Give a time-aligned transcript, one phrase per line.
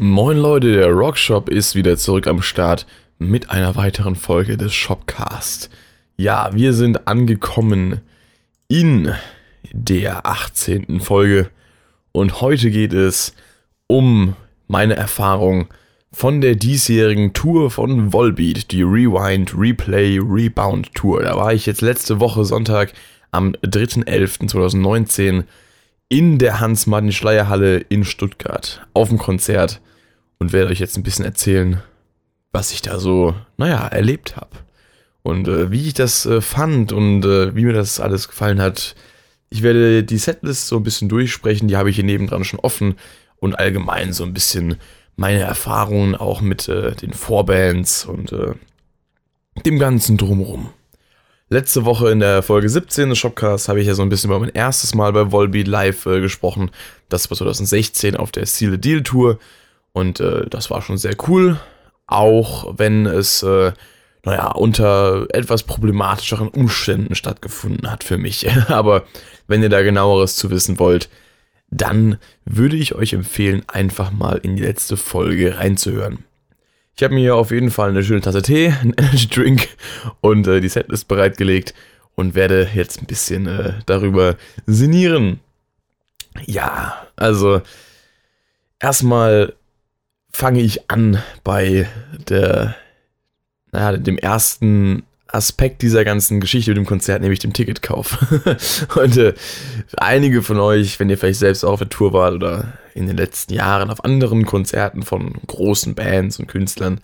[0.00, 2.86] Moin Leute, der Rockshop ist wieder zurück am Start
[3.18, 5.70] mit einer weiteren Folge des Shopcast.
[6.16, 8.00] Ja, wir sind angekommen
[8.68, 9.12] in
[9.72, 11.00] der 18.
[11.00, 11.50] Folge
[12.12, 13.34] und heute geht es
[13.88, 14.36] um
[14.68, 15.66] meine Erfahrung
[16.12, 21.24] von der diesjährigen Tour von Volbeat, die Rewind, Replay, Rebound Tour.
[21.24, 22.92] Da war ich jetzt letzte Woche Sonntag
[23.32, 25.42] am 3.11.2019
[26.08, 29.80] in der Hans-Martin-Schleyer-Halle in Stuttgart auf dem Konzert
[30.38, 31.82] und werde euch jetzt ein bisschen erzählen,
[32.52, 34.56] was ich da so, naja, erlebt habe.
[35.22, 38.94] Und äh, wie ich das äh, fand und äh, wie mir das alles gefallen hat.
[39.50, 42.94] Ich werde die Setlist so ein bisschen durchsprechen, die habe ich hier nebendran schon offen
[43.36, 44.76] und allgemein so ein bisschen
[45.16, 48.54] meine Erfahrungen auch mit äh, den Vorbands und äh,
[49.66, 50.70] dem Ganzen drumherum.
[51.50, 54.38] Letzte Woche in der Folge 17 des Shopcast habe ich ja so ein bisschen über
[54.38, 56.70] mein erstes Mal bei Volbeat Live äh, gesprochen.
[57.08, 59.38] Das war 2016 auf der Seal Deal Tour.
[59.92, 61.58] Und äh, das war schon sehr cool.
[62.06, 63.72] Auch wenn es, äh,
[64.24, 68.46] naja, unter etwas problematischeren Umständen stattgefunden hat für mich.
[68.68, 69.04] Aber
[69.46, 71.08] wenn ihr da genaueres zu wissen wollt,
[71.70, 76.24] dann würde ich euch empfehlen, einfach mal in die letzte Folge reinzuhören.
[76.98, 79.68] Ich habe mir hier auf jeden Fall eine schöne Tasse Tee, einen Energy Drink
[80.20, 81.72] und äh, die Setlist bereitgelegt
[82.16, 84.34] und werde jetzt ein bisschen äh, darüber
[84.66, 85.38] sinnieren.
[86.44, 87.62] Ja, also
[88.80, 89.54] erstmal
[90.32, 91.86] fange ich an bei
[92.28, 92.74] der,
[93.70, 98.18] naja, dem ersten Aspekt dieser ganzen Geschichte mit dem Konzert, nämlich dem Ticketkauf.
[98.96, 99.34] und äh,
[99.96, 103.16] einige von euch, wenn ihr vielleicht selbst auch auf der Tour wart oder in den
[103.16, 107.00] letzten Jahren auf anderen Konzerten von großen Bands und Künstlern,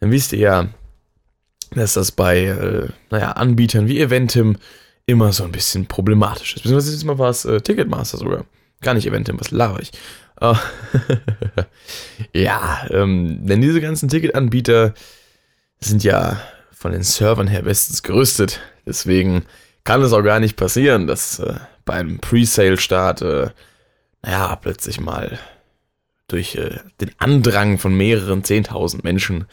[0.00, 0.68] dann wisst ihr ja,
[1.74, 4.58] dass das bei, äh, naja, Anbietern wie Eventim
[5.06, 6.62] immer so ein bisschen problematisch ist.
[6.62, 8.44] Beziehungsweise diesmal war es äh, Ticketmaster sogar.
[8.82, 9.92] Gar nicht Eventim, was laber ich.
[10.38, 10.54] Uh,
[12.34, 14.92] ja, ähm, denn diese ganzen Ticketanbieter
[15.80, 16.38] sind ja
[16.76, 18.60] von den Servern her bestens gerüstet.
[18.84, 19.46] Deswegen
[19.82, 21.54] kann es auch gar nicht passieren, dass äh,
[21.86, 23.50] beim Presale-Start, äh,
[24.22, 25.38] naja, plötzlich mal
[26.28, 29.46] durch äh, den Andrang von mehreren 10.000 Menschen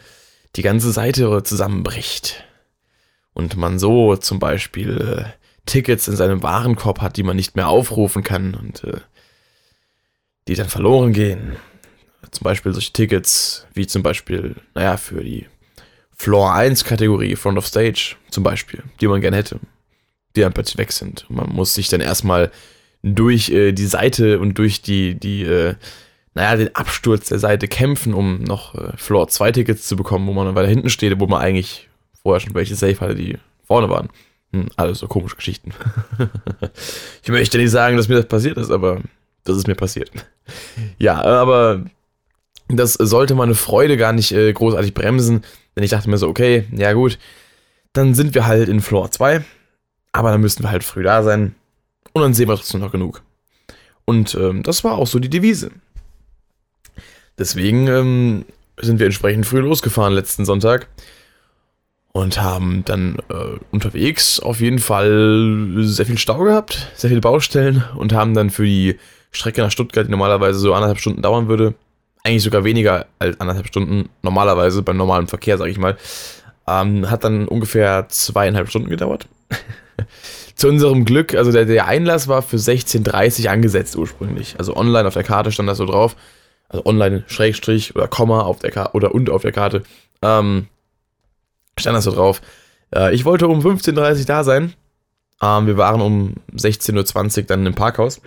[0.56, 2.44] die ganze Seite zusammenbricht.
[3.32, 5.24] Und man so zum Beispiel äh,
[5.64, 9.00] Tickets in seinem Warenkorb hat, die man nicht mehr aufrufen kann und äh,
[10.46, 11.56] die dann verloren gehen.
[12.30, 15.46] Zum Beispiel solche Tickets wie zum Beispiel, naja, für die
[16.14, 19.58] Floor 1 Kategorie, Front of Stage zum Beispiel, die man gerne hätte,
[20.36, 21.26] die dann plötzlich weg sind.
[21.28, 22.50] man muss sich dann erstmal
[23.02, 25.74] durch äh, die Seite und durch die, die, äh,
[26.34, 30.32] naja, den Absturz der Seite kämpfen, um noch äh, Floor 2 Tickets zu bekommen, wo
[30.32, 31.88] man dann weiter hinten steht, wo man eigentlich
[32.22, 34.08] vorher schon welche safe hatte, die vorne waren.
[34.52, 35.72] Hm, alles so komische Geschichten.
[37.22, 39.02] ich möchte nicht sagen, dass mir das passiert ist, aber
[39.44, 40.10] das ist mir passiert.
[40.98, 41.84] Ja, aber
[42.68, 45.44] das sollte meine Freude gar nicht äh, großartig bremsen,
[45.76, 47.18] denn ich dachte mir so, okay, ja gut,
[47.92, 49.44] dann sind wir halt in Floor 2,
[50.12, 51.54] aber dann müssen wir halt früh da sein
[52.12, 53.22] und dann sehen wir trotzdem noch genug.
[54.04, 55.70] Und ähm, das war auch so die Devise.
[57.38, 58.44] Deswegen ähm,
[58.80, 60.88] sind wir entsprechend früh losgefahren letzten Sonntag
[62.12, 67.82] und haben dann äh, unterwegs auf jeden Fall sehr viel Stau gehabt, sehr viele Baustellen
[67.96, 68.98] und haben dann für die
[69.32, 71.74] Strecke nach Stuttgart, die normalerweise so anderthalb Stunden dauern würde,
[72.24, 75.96] eigentlich sogar weniger als anderthalb Stunden normalerweise beim normalen Verkehr, sag ich mal.
[76.66, 79.28] Ähm, hat dann ungefähr zweieinhalb Stunden gedauert.
[80.56, 84.54] Zu unserem Glück, also der, der Einlass war für 16.30 angesetzt ursprünglich.
[84.58, 86.16] Also online auf der Karte stand das so drauf.
[86.68, 89.82] Also online Schrägstrich oder Komma auf der Karte oder und auf der Karte.
[90.22, 90.68] Ähm,
[91.78, 92.40] stand das so drauf.
[92.94, 94.72] Äh, ich wollte um 15.30 Uhr da sein.
[95.42, 98.22] Ähm, wir waren um 16.20 Uhr dann im Parkhaus.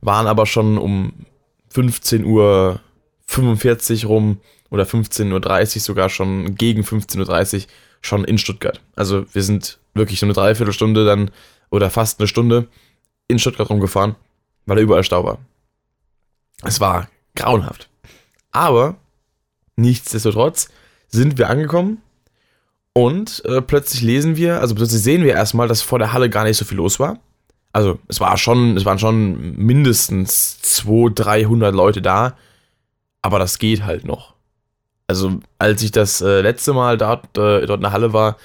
[0.00, 1.12] Waren aber schon um
[1.68, 2.80] 15 Uhr
[3.30, 4.38] 45 rum
[4.70, 7.62] oder 15.30 Uhr sogar schon gegen 15.30 Uhr
[8.02, 8.80] schon in Stuttgart.
[8.96, 11.30] Also wir sind wirklich so eine Dreiviertelstunde dann
[11.70, 12.66] oder fast eine Stunde
[13.28, 14.16] in Stuttgart rumgefahren,
[14.66, 15.38] weil da überall Stau war.
[16.64, 17.88] Es war grauenhaft.
[18.50, 18.96] Aber
[19.76, 20.68] nichtsdestotrotz
[21.06, 22.02] sind wir angekommen
[22.94, 26.42] und äh, plötzlich lesen wir, also plötzlich sehen wir erstmal, dass vor der Halle gar
[26.42, 27.20] nicht so viel los war.
[27.72, 32.36] Also es war schon, es waren schon mindestens 200, 300 Leute da
[33.22, 34.34] aber das geht halt noch.
[35.06, 38.36] Also, als ich das äh, letzte Mal dort, äh, dort in der Halle war,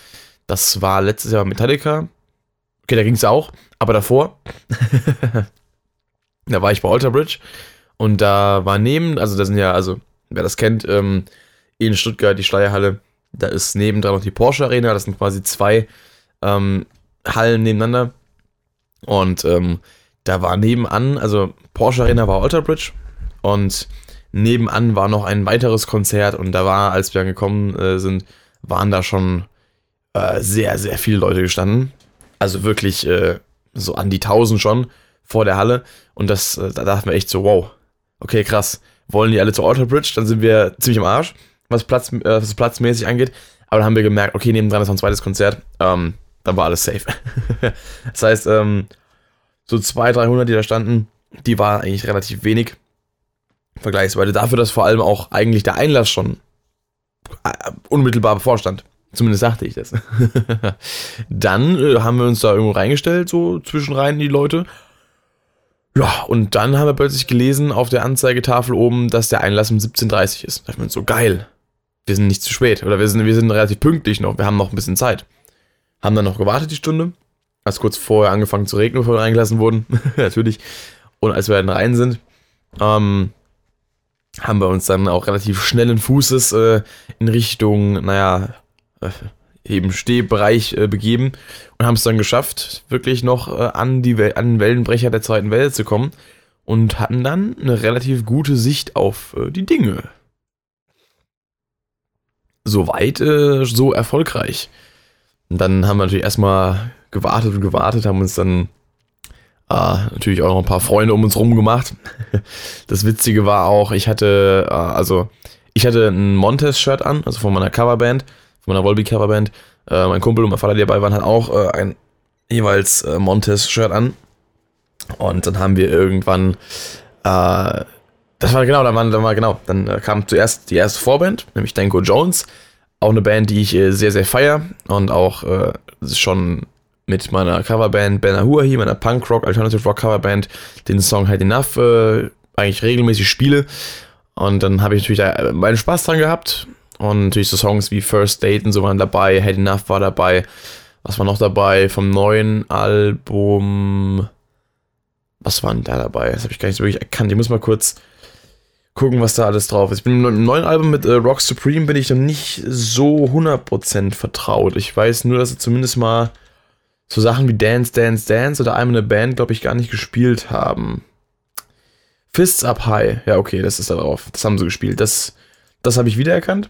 [0.47, 2.07] das war letztes Jahr Metallica.
[2.83, 4.39] Okay, da ging es auch, aber davor,
[6.45, 7.39] da war ich bei Alter Bridge
[7.97, 9.99] und da war neben, also da sind ja, also
[10.29, 11.25] wer das kennt, ähm,
[11.79, 12.99] in Stuttgart die Schleierhalle,
[13.31, 15.87] da ist nebendran noch die Porsche Arena, das sind quasi zwei
[16.41, 16.85] ähm,
[17.27, 18.13] Hallen nebeneinander
[19.05, 19.79] und ähm,
[20.23, 22.91] da war nebenan, also Porsche Arena war Alter Bridge
[23.41, 23.87] und
[24.35, 28.25] nebenan war noch ein weiteres Konzert und da war, als wir angekommen äh, sind,
[28.61, 29.45] waren da schon
[30.13, 31.93] äh, sehr, sehr viele Leute gestanden.
[32.37, 33.39] Also wirklich äh,
[33.73, 34.87] so an die 1000 schon
[35.23, 35.83] vor der Halle.
[36.15, 37.71] Und das, äh, da dachten wir echt so, wow,
[38.19, 38.81] okay, krass.
[39.07, 40.11] Wollen die alle zur Alter Bridge?
[40.15, 41.33] Dann sind wir ziemlich am Arsch,
[41.69, 43.31] was, Platz, äh, was platzmäßig angeht.
[43.67, 45.61] Aber dann haben wir gemerkt, okay, nebendran ist noch ein zweites Konzert.
[45.79, 47.05] Ähm, dann war alles safe.
[48.11, 48.87] das heißt, ähm,
[49.63, 51.07] so 200, 300, die da standen,
[51.45, 52.75] die waren eigentlich relativ wenig.
[53.79, 56.37] Vergleichsweise dafür, dass vor allem auch eigentlich der Einlass schon
[57.43, 58.83] äh, unmittelbar bevorstand.
[59.13, 59.93] Zumindest sagte ich das.
[61.29, 64.65] dann äh, haben wir uns da irgendwo reingestellt, so zwischenrein die Leute.
[65.97, 69.77] Ja, und dann haben wir plötzlich gelesen auf der Anzeigetafel oben, dass der Einlass um
[69.77, 70.09] 17.30
[70.43, 70.59] Uhr ist.
[70.59, 71.47] Da dachten wir uns so, geil.
[72.05, 72.83] Wir sind nicht zu spät.
[72.83, 74.37] Oder wir sind, wir sind relativ pünktlich noch.
[74.37, 75.25] Wir haben noch ein bisschen Zeit.
[76.03, 77.13] Haben dann noch gewartet, die Stunde.
[77.63, 79.85] Als kurz vorher angefangen zu regnen, bevor wir reingelassen wurden.
[80.17, 80.59] Natürlich.
[81.19, 82.19] Und als wir dann rein sind,
[82.81, 83.31] ähm,
[84.41, 86.81] haben wir uns dann auch relativ schnellen Fußes äh,
[87.19, 88.55] in Richtung, naja,
[89.01, 89.09] äh,
[89.63, 91.31] eben Stehbereich äh, begeben
[91.77, 95.21] und haben es dann geschafft, wirklich noch äh, an, die Wel an den Wellenbrecher der
[95.21, 96.11] zweiten Welle zu kommen
[96.65, 100.03] und hatten dann eine relativ gute Sicht auf äh, die Dinge.
[102.63, 104.69] Soweit äh, so erfolgreich.
[105.49, 108.69] Und dann haben wir natürlich erstmal gewartet und gewartet, haben uns dann
[109.69, 111.95] äh, natürlich auch noch ein paar Freunde um uns rum gemacht.
[112.87, 115.29] Das Witzige war auch, ich hatte, äh, also
[115.73, 118.25] ich hatte ein Montes-Shirt an, also von meiner Coverband,
[118.61, 119.51] von meiner Volby-Coverband.
[119.89, 121.95] Äh, mein Kumpel und mein Vater, die dabei waren, hat auch äh, ein
[122.49, 124.13] jeweils äh, Montes-Shirt an.
[125.17, 126.57] Und dann haben wir irgendwann,
[127.21, 131.75] das war genau, dann war, dann war genau, dann kam zuerst die erste Vorband, nämlich
[131.75, 132.47] Danko Jones.
[132.99, 135.43] Auch eine Band, die ich sehr, sehr feier und auch
[136.11, 136.65] schon
[137.07, 140.47] mit meiner Coverband Ben Ahuahi, meiner Punk-Rock, Alternative Rock Coverband,
[140.87, 143.65] den Song Had Enough äh, eigentlich regelmäßig spiele.
[144.33, 146.67] Und dann habe ich natürlich da meinen Spaß dran gehabt.
[146.97, 150.43] Und natürlich so Songs wie First Date und so waren dabei, Had Enough war dabei.
[151.03, 151.89] Was war noch dabei?
[151.89, 154.27] Vom neuen Album.
[155.39, 156.31] Was war denn da dabei?
[156.31, 157.31] Das habe ich gar nicht so wirklich erkannt.
[157.31, 157.95] Ich muss mal kurz
[158.95, 159.99] gucken, was da alles drauf ist.
[159.99, 164.15] Ich bin im neuen Album mit äh, Rock Supreme bin ich noch nicht so 100%
[164.15, 164.75] vertraut.
[164.77, 166.31] Ich weiß nur, dass sie zumindest mal
[167.07, 170.49] so Sachen wie Dance, Dance, Dance oder einmal eine Band, glaube ich, gar nicht gespielt
[170.49, 171.03] haben.
[172.33, 173.25] Fists Up High.
[173.25, 174.27] Ja, okay, das ist da drauf.
[174.31, 174.99] Das haben sie gespielt.
[174.99, 175.35] Das,
[175.81, 176.69] das habe ich wiedererkannt.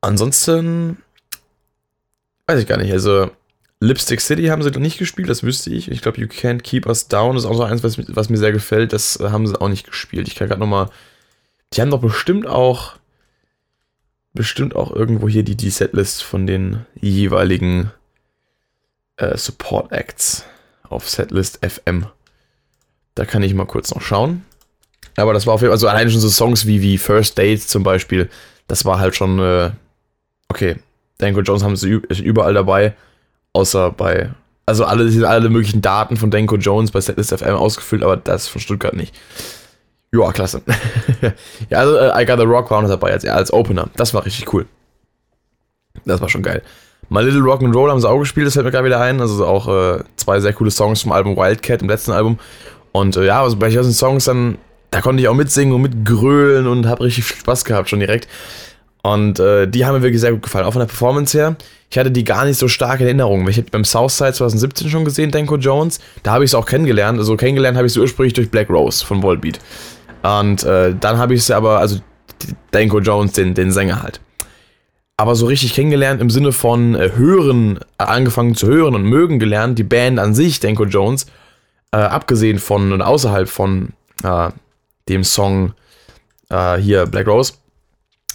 [0.00, 0.98] Ansonsten
[2.46, 2.92] weiß ich gar nicht.
[2.92, 3.30] Also
[3.78, 5.90] Lipstick City haben sie nicht gespielt, das wüsste ich.
[5.90, 8.52] Ich glaube, You Can't Keep Us Down ist auch so eins, was, was mir sehr
[8.52, 8.92] gefällt.
[8.92, 10.28] Das haben sie auch nicht gespielt.
[10.28, 10.88] Ich kann gerade nochmal.
[11.72, 12.96] Die haben doch bestimmt auch.
[14.34, 17.90] Bestimmt auch irgendwo hier die, die Setlist von den jeweiligen
[19.16, 20.44] äh, Support Acts
[20.88, 22.06] auf Setlist FM.
[23.14, 24.44] Da kann ich mal kurz noch schauen.
[25.16, 27.68] Aber das war auf jeden Fall, also alleine schon so Songs wie, wie First Dates
[27.68, 28.30] zum Beispiel,
[28.66, 29.70] das war halt schon, äh,
[30.48, 30.76] okay,
[31.18, 32.94] Danko Jones haben sie überall dabei,
[33.52, 34.30] außer bei,
[34.64, 38.60] also alle, alle möglichen Daten von Danko Jones bei Setlist FM ausgefüllt, aber das von
[38.60, 39.14] Stuttgart nicht.
[40.14, 40.60] Joa, klasse.
[41.70, 43.88] ja, also äh, I Got The Rock war noch dabei als, als Opener.
[43.96, 44.66] Das war richtig cool.
[46.04, 46.62] Das war schon geil.
[47.08, 49.20] My Little Rock and Roll haben sie auch gespielt, das fällt mir gerade wieder ein.
[49.20, 52.38] Also auch äh, zwei sehr coole Songs vom Album Wildcat, im letzten Album.
[52.92, 54.58] Und äh, ja, also bei diesen Songs dann,
[54.90, 58.28] da konnte ich auch mitsingen und mitgrölen und habe richtig viel Spaß gehabt schon direkt.
[59.02, 61.56] Und äh, die haben mir wirklich sehr gut gefallen, auch von der Performance her.
[61.90, 63.46] Ich hatte die gar nicht so stark in Erinnerung.
[63.48, 66.00] Ich habe beim Southside 2017 schon gesehen, Danko Jones.
[66.22, 67.18] Da habe ich es auch kennengelernt.
[67.18, 69.58] Also kennengelernt habe ich es ursprünglich durch Black Rose von Volbeat.
[70.22, 71.98] Und äh, dann habe ich es aber, also
[72.70, 74.20] Danko Jones, den, den Sänger halt.
[75.16, 79.38] Aber so richtig kennengelernt im Sinne von äh, hören, äh, angefangen zu hören und mögen
[79.38, 81.26] gelernt, die Band an sich, Danko Jones,
[81.92, 83.92] äh, abgesehen von und außerhalb von
[84.24, 84.50] äh,
[85.08, 85.74] dem Song
[86.48, 87.54] äh, hier Black Rose,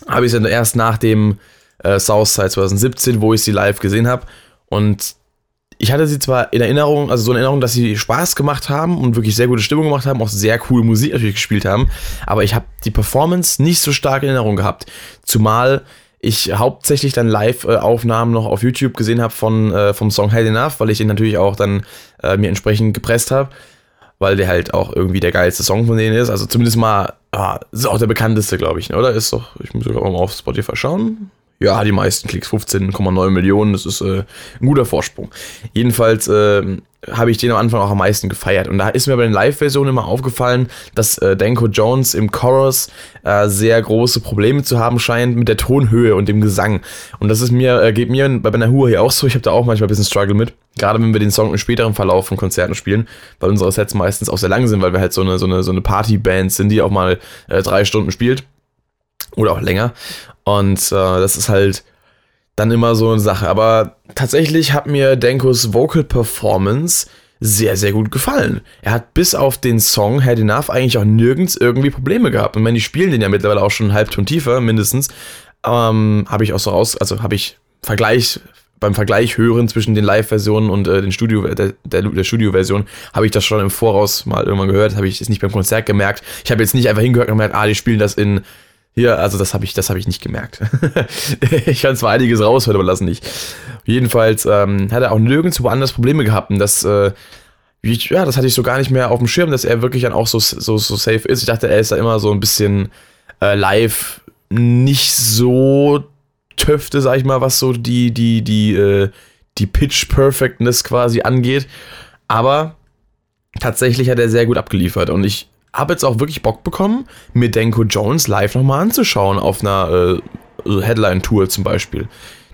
[0.07, 1.39] habe ich dann erst nach dem
[1.83, 4.25] Southside 2017, wo ich sie live gesehen habe.
[4.65, 5.15] Und
[5.77, 8.97] ich hatte sie zwar in Erinnerung, also so in Erinnerung, dass sie Spaß gemacht haben
[8.97, 11.89] und wirklich sehr gute Stimmung gemacht haben, auch sehr coole Musik natürlich gespielt haben,
[12.25, 14.85] aber ich habe die Performance nicht so stark in Erinnerung gehabt.
[15.23, 15.83] Zumal
[16.19, 20.79] ich hauptsächlich dann Live-Aufnahmen noch auf YouTube gesehen habe von äh, vom Song Hell Enough,
[20.79, 21.85] weil ich ihn natürlich auch dann
[22.23, 23.49] äh, mir entsprechend gepresst habe,
[24.17, 26.29] weil der halt auch irgendwie der geilste Song von denen ist.
[26.29, 29.11] Also zumindest mal, ah, ist auch der bekannteste, glaube ich, oder?
[29.11, 31.29] Ist doch, ich muss sogar mal auf Spotify schauen.
[31.59, 34.23] Ja, die meisten Klicks, 15,9 Millionen, das ist äh,
[34.59, 35.31] ein guter Vorsprung.
[35.73, 36.77] Jedenfalls äh,
[37.11, 38.67] habe ich den am Anfang auch am meisten gefeiert.
[38.67, 42.89] Und da ist mir bei den Live-Versionen immer aufgefallen, dass äh, Danko Jones im Chorus
[43.23, 46.81] äh, sehr große Probleme zu haben scheint mit der Tonhöhe und dem Gesang.
[47.19, 49.25] Und das ist mir, äh, geht mir bei Benahur hier auch so.
[49.27, 50.53] Ich habe da auch manchmal ein bisschen Struggle mit.
[50.77, 53.07] Gerade wenn wir den Song im späteren Verlauf von Konzerten spielen,
[53.39, 55.63] weil unsere Sets meistens auch sehr lang sind, weil wir halt so eine, so eine,
[55.63, 58.43] so eine Partyband sind, die auch mal äh, drei Stunden spielt.
[59.35, 59.93] Oder auch länger.
[60.47, 61.83] Und äh, das ist halt
[62.55, 63.49] dann immer so eine Sache.
[63.49, 67.07] Aber tatsächlich hat mir Denkos Vocal Performance
[67.41, 68.61] sehr, sehr gut gefallen.
[68.81, 72.55] Er hat bis auf den Song Had Enough eigentlich auch nirgends irgendwie Probleme gehabt.
[72.55, 75.09] Und wenn die spielen den ja mittlerweile auch schon einen Halbton tiefer, mindestens,
[75.65, 78.39] ähm, habe ich auch so raus, also habe ich Vergleich,
[78.79, 83.25] beim Vergleich hören zwischen den Live-Versionen und äh, den Studio, der, der, der Studio-Version, habe
[83.25, 86.23] ich das schon im Voraus mal irgendwann gehört, habe ich es nicht beim Konzert gemerkt.
[86.45, 88.41] Ich habe jetzt nicht einfach hingehört und gemerkt, ah, die spielen das in
[88.97, 90.59] hier, also das habe ich, das habe ich nicht gemerkt.
[91.67, 93.23] ich kann zwar einiges raushören, aber lassen nicht.
[93.85, 97.11] Jedenfalls ähm, hat er auch nirgends woanders Probleme gehabt und das, äh,
[97.83, 100.13] ja, das hatte ich so gar nicht mehr auf dem Schirm, dass er wirklich dann
[100.13, 101.41] auch so, so, so safe ist.
[101.41, 102.89] Ich dachte, er ist da immer so ein bisschen
[103.39, 106.05] äh, live nicht so
[106.55, 109.09] töfte, sag ich mal, was so die, die, die, äh,
[109.59, 111.67] die Pitch Perfectness quasi angeht.
[112.27, 112.77] Aber
[113.59, 117.51] tatsächlich hat er sehr gut abgeliefert und ich habe jetzt auch wirklich Bock bekommen, mir
[117.51, 120.19] Denko Jones live nochmal anzuschauen auf einer
[120.65, 122.07] äh, Headline-Tour zum Beispiel.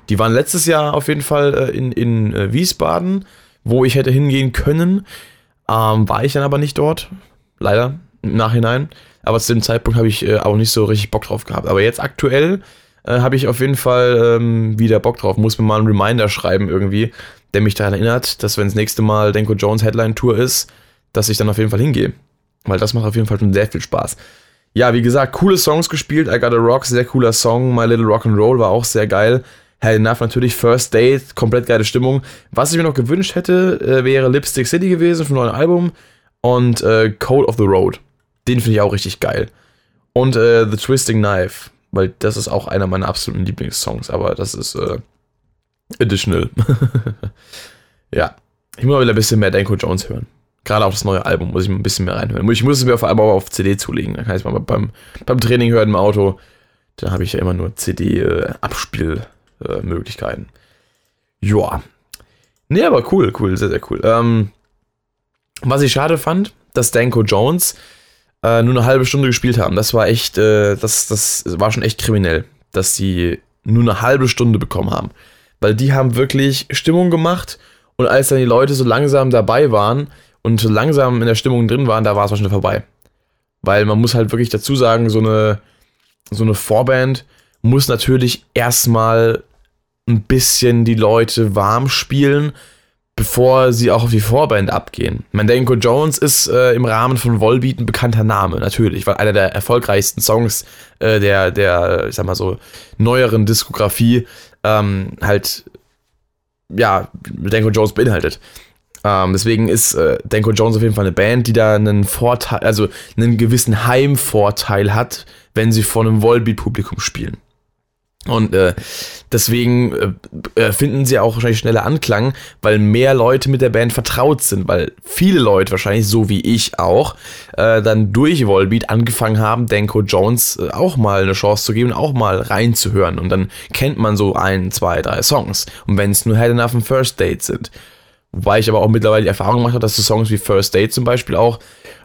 [0.09, 3.25] Die waren letztes Jahr auf jeden Fall äh, in, in äh, Wiesbaden,
[3.63, 5.05] wo ich hätte hingehen können.
[5.69, 7.09] Ähm, war ich dann aber nicht dort.
[7.59, 8.89] Leider im Nachhinein.
[9.23, 11.67] Aber zu dem Zeitpunkt habe ich äh, auch nicht so richtig Bock drauf gehabt.
[11.67, 12.61] Aber jetzt aktuell
[13.05, 15.37] äh, habe ich auf jeden Fall ähm, wieder Bock drauf.
[15.37, 17.11] Muss mir mal einen Reminder schreiben irgendwie,
[17.53, 20.71] der mich daran erinnert, dass wenn das nächste Mal Denko Jones Headline Tour ist,
[21.13, 22.11] dass ich dann auf jeden Fall hingehe.
[22.65, 24.17] Weil das macht auf jeden Fall schon sehr viel Spaß.
[24.73, 26.27] Ja, wie gesagt, coole Songs gespielt.
[26.27, 27.75] I Got a Rock, sehr cooler Song.
[27.75, 29.43] My Little Rock and Roll war auch sehr geil.
[29.79, 32.21] Hell Enough natürlich, First Date, komplett geile Stimmung.
[32.51, 35.91] Was ich mir noch gewünscht hätte, äh, wäre Lipstick City gewesen vom neuen Album
[36.41, 37.99] und äh, Code of the Road.
[38.47, 39.49] Den finde ich auch richtig geil.
[40.13, 44.55] Und äh, The Twisting Knife, weil das ist auch einer meiner absoluten Lieblingssongs, aber das
[44.55, 44.99] ist äh,
[45.99, 46.49] additional.
[48.13, 48.35] ja,
[48.77, 50.27] ich muss mal wieder ein bisschen mehr Danko Jones hören.
[50.65, 52.49] Gerade auch das neue Album muss ich ein bisschen mehr reinhören.
[52.49, 54.13] Ich muss es mir allem auch auf CD zulegen.
[54.13, 54.91] Dann kann ich es mal beim,
[55.25, 56.39] beim Training hören im Auto.
[56.95, 60.45] Da habe ich ja immer nur CD-Abspielmöglichkeiten.
[60.45, 61.83] Äh, Joa.
[62.69, 63.99] Nee, aber cool, cool, sehr, sehr cool.
[64.03, 64.51] Ähm,
[65.61, 67.75] was ich schade fand, dass Danko Jones
[68.41, 69.75] äh, nur eine halbe Stunde gespielt haben.
[69.75, 74.27] Das war echt, äh, das, das war schon echt kriminell, dass die nur eine halbe
[74.27, 75.11] Stunde bekommen haben.
[75.59, 77.57] Weil die haben wirklich Stimmung gemacht
[77.95, 80.07] und als dann die Leute so langsam dabei waren
[80.43, 82.83] und langsam in der Stimmung drin waren, da war es schon vorbei.
[83.61, 85.59] Weil man muss halt wirklich dazu sagen, so eine,
[86.29, 87.25] so eine Vorband
[87.61, 89.43] muss natürlich erstmal
[90.07, 92.51] ein bisschen die Leute warm spielen,
[93.15, 95.23] bevor sie auch auf die Vorband abgehen.
[95.31, 99.53] Mandenko Jones ist äh, im Rahmen von Volbeat ein bekannter Name, natürlich, weil einer der
[99.53, 100.65] erfolgreichsten Songs
[100.99, 102.57] äh, der, der, ich sag mal so,
[102.97, 104.27] neueren Diskografie
[104.63, 105.63] ähm, halt,
[106.69, 107.07] ja,
[107.37, 108.39] Mandenko Jones beinhaltet.
[109.03, 112.59] Ähm, deswegen ist äh, Danko Jones auf jeden Fall eine Band, die da einen Vorteil,
[112.59, 117.37] also einen gewissen Heimvorteil hat, wenn sie vor einem Volbeat-Publikum spielen.
[118.25, 118.73] Und äh,
[119.33, 120.15] deswegen
[120.55, 124.41] äh, äh, finden sie auch wahrscheinlich schneller Anklang, weil mehr Leute mit der Band vertraut
[124.41, 127.15] sind, weil viele Leute wahrscheinlich, so wie ich auch,
[127.57, 131.91] äh, dann durch Volbeat angefangen haben, Danko Jones äh, auch mal eine Chance zu geben,
[131.91, 133.19] auch mal reinzuhören.
[133.19, 135.65] Und dann kennt man so ein, zwei, drei Songs.
[135.85, 137.71] Und wenn es nur Head Enough and First Date sind.
[138.33, 140.91] Wobei ich aber auch mittlerweile die Erfahrung gemacht habe, dass so Songs wie First Date
[140.91, 141.59] zum Beispiel auch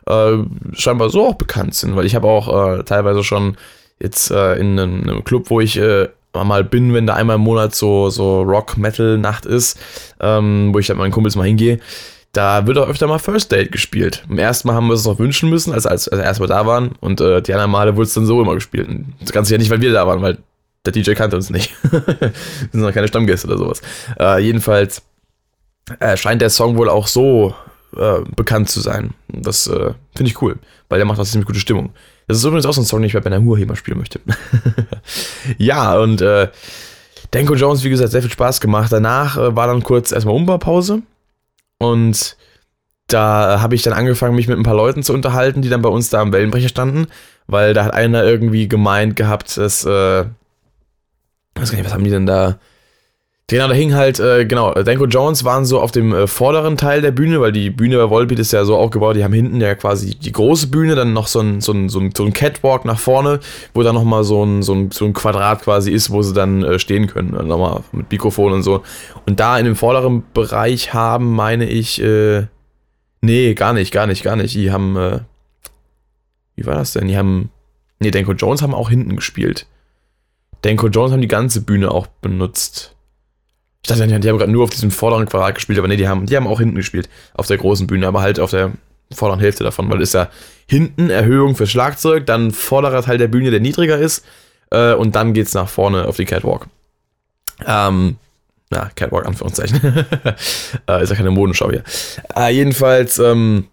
[0.06, 0.36] äh,
[0.74, 3.56] scheinbar so auch bekannt sind, weil ich habe auch äh, teilweise schon
[3.98, 7.74] jetzt äh, in einem, Club, wo ich äh, mal bin, wenn da einmal im Monat
[7.74, 9.80] so, so Rock-Metal-Nacht ist,
[10.20, 11.80] ähm, wo ich dann mit meinen Kumpels mal hingehe,
[12.32, 14.24] da wird auch öfter mal First Date gespielt.
[14.28, 16.92] Im ersten Mal haben wir es noch wünschen müssen, als, als, als erstmal da waren
[17.00, 18.86] und äh, die anderen Male wurde es dann so immer gespielt.
[18.86, 20.38] Und das Ganze ja nicht, weil wir da waren, weil
[20.84, 21.72] der DJ kannte uns nicht.
[21.90, 22.32] wir
[22.70, 23.82] sind noch keine Stammgäste oder sowas.
[24.20, 25.02] Äh, jedenfalls
[26.00, 27.54] äh, scheint der Song wohl auch so
[27.96, 29.14] äh, bekannt zu sein.
[29.28, 31.90] Das äh, finde ich cool, weil der macht auch ziemlich gute Stimmung.
[32.26, 33.98] Das ist übrigens auch so ein Song, den ich bei Ben Hur hier mal spielen
[33.98, 34.20] möchte.
[35.58, 36.48] ja, und äh,
[37.30, 38.92] Danko Jones, wie gesagt, sehr viel Spaß gemacht.
[38.92, 41.02] Danach äh, war dann kurz erstmal Umbaupause
[41.78, 42.36] und
[43.06, 45.88] da habe ich dann angefangen, mich mit ein paar Leuten zu unterhalten, die dann bei
[45.88, 47.06] uns da am Wellenbrecher standen,
[47.46, 50.26] weil da hat einer irgendwie gemeint gehabt, dass, äh,
[51.54, 52.58] was haben die denn da?
[53.50, 57.00] Genau, da hing halt, äh, genau, Danko Jones waren so auf dem äh, vorderen Teil
[57.00, 59.74] der Bühne, weil die Bühne bei Volbeat ist ja so aufgebaut, die haben hinten ja
[59.74, 62.84] quasi die große Bühne, dann noch so ein, so ein, so ein, so ein Catwalk
[62.84, 63.40] nach vorne,
[63.72, 66.62] wo dann nochmal so ein, so, ein, so ein Quadrat quasi ist, wo sie dann
[66.62, 68.82] äh, stehen können, nochmal mit Mikrofon und so.
[69.24, 72.48] Und da in dem vorderen Bereich haben, meine ich, äh,
[73.22, 75.20] nee, gar nicht, gar nicht, gar nicht, die haben, äh,
[76.54, 77.08] wie war das denn?
[77.08, 77.48] Die haben,
[77.98, 79.66] nee, Danko Jones haben auch hinten gespielt.
[80.60, 82.94] Danko Jones haben die ganze Bühne auch benutzt.
[83.90, 86.26] Ich dachte, die haben gerade nur auf diesem vorderen Quadrat gespielt, aber nee, die haben,
[86.26, 87.08] die haben auch hinten gespielt.
[87.32, 88.72] Auf der großen Bühne, aber halt auf der
[89.10, 90.28] vorderen Hälfte davon, weil es ja
[90.66, 94.26] hinten Erhöhung für Schlagzeug, dann vorderer Teil der Bühne, der niedriger ist,
[94.70, 96.66] äh, und dann geht's nach vorne auf die Catwalk.
[97.66, 98.16] Ähm,
[98.68, 99.80] na, Catwalk, Anführungszeichen.
[100.86, 101.82] äh, ist ja keine Modenschau hier.
[102.36, 103.68] Äh, jedenfalls, ähm,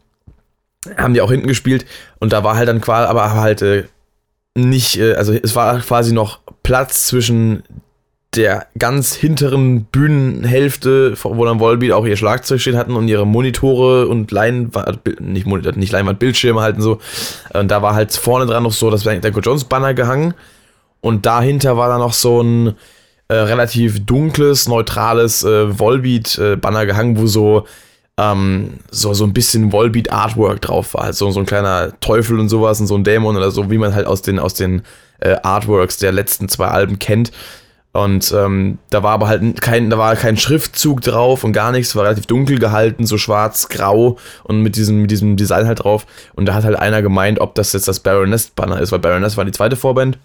[0.96, 1.86] haben die auch hinten gespielt
[2.20, 3.84] und da war halt dann quasi, aber halt äh,
[4.56, 7.64] nicht, äh, also es war quasi noch Platz zwischen
[8.36, 14.08] der ganz hinteren Bühnenhälfte, wo dann Volbeat auch ihr Schlagzeug stehen hatten und ihre Monitore
[14.08, 17.00] und Leinwand, nicht, Monitor, nicht Leinwand, Bildschirme halten so.
[17.54, 20.34] Und da war halt vorne dran noch so das Danko Jones Banner gehangen
[21.02, 22.74] und dahinter war dann noch so ein
[23.28, 27.66] äh, relativ dunkles, neutrales äh, Volbeat äh, Banner gehangen, wo so
[28.18, 31.04] ähm, so, so ein bisschen Volbeat Artwork drauf war.
[31.04, 33.94] Also so ein kleiner Teufel und sowas und so ein Dämon oder so, wie man
[33.94, 34.84] halt aus den, aus den
[35.20, 37.32] äh, Artworks der letzten zwei Alben kennt.
[37.96, 41.96] Und ähm, da war aber halt kein, da war kein Schriftzug drauf und gar nichts,
[41.96, 46.06] war relativ dunkel gehalten, so schwarz-grau und mit diesem, mit diesem Design halt drauf.
[46.34, 49.46] Und da hat halt einer gemeint, ob das jetzt das Baroness-Banner ist, weil Baroness war
[49.46, 50.20] die zweite Vorband.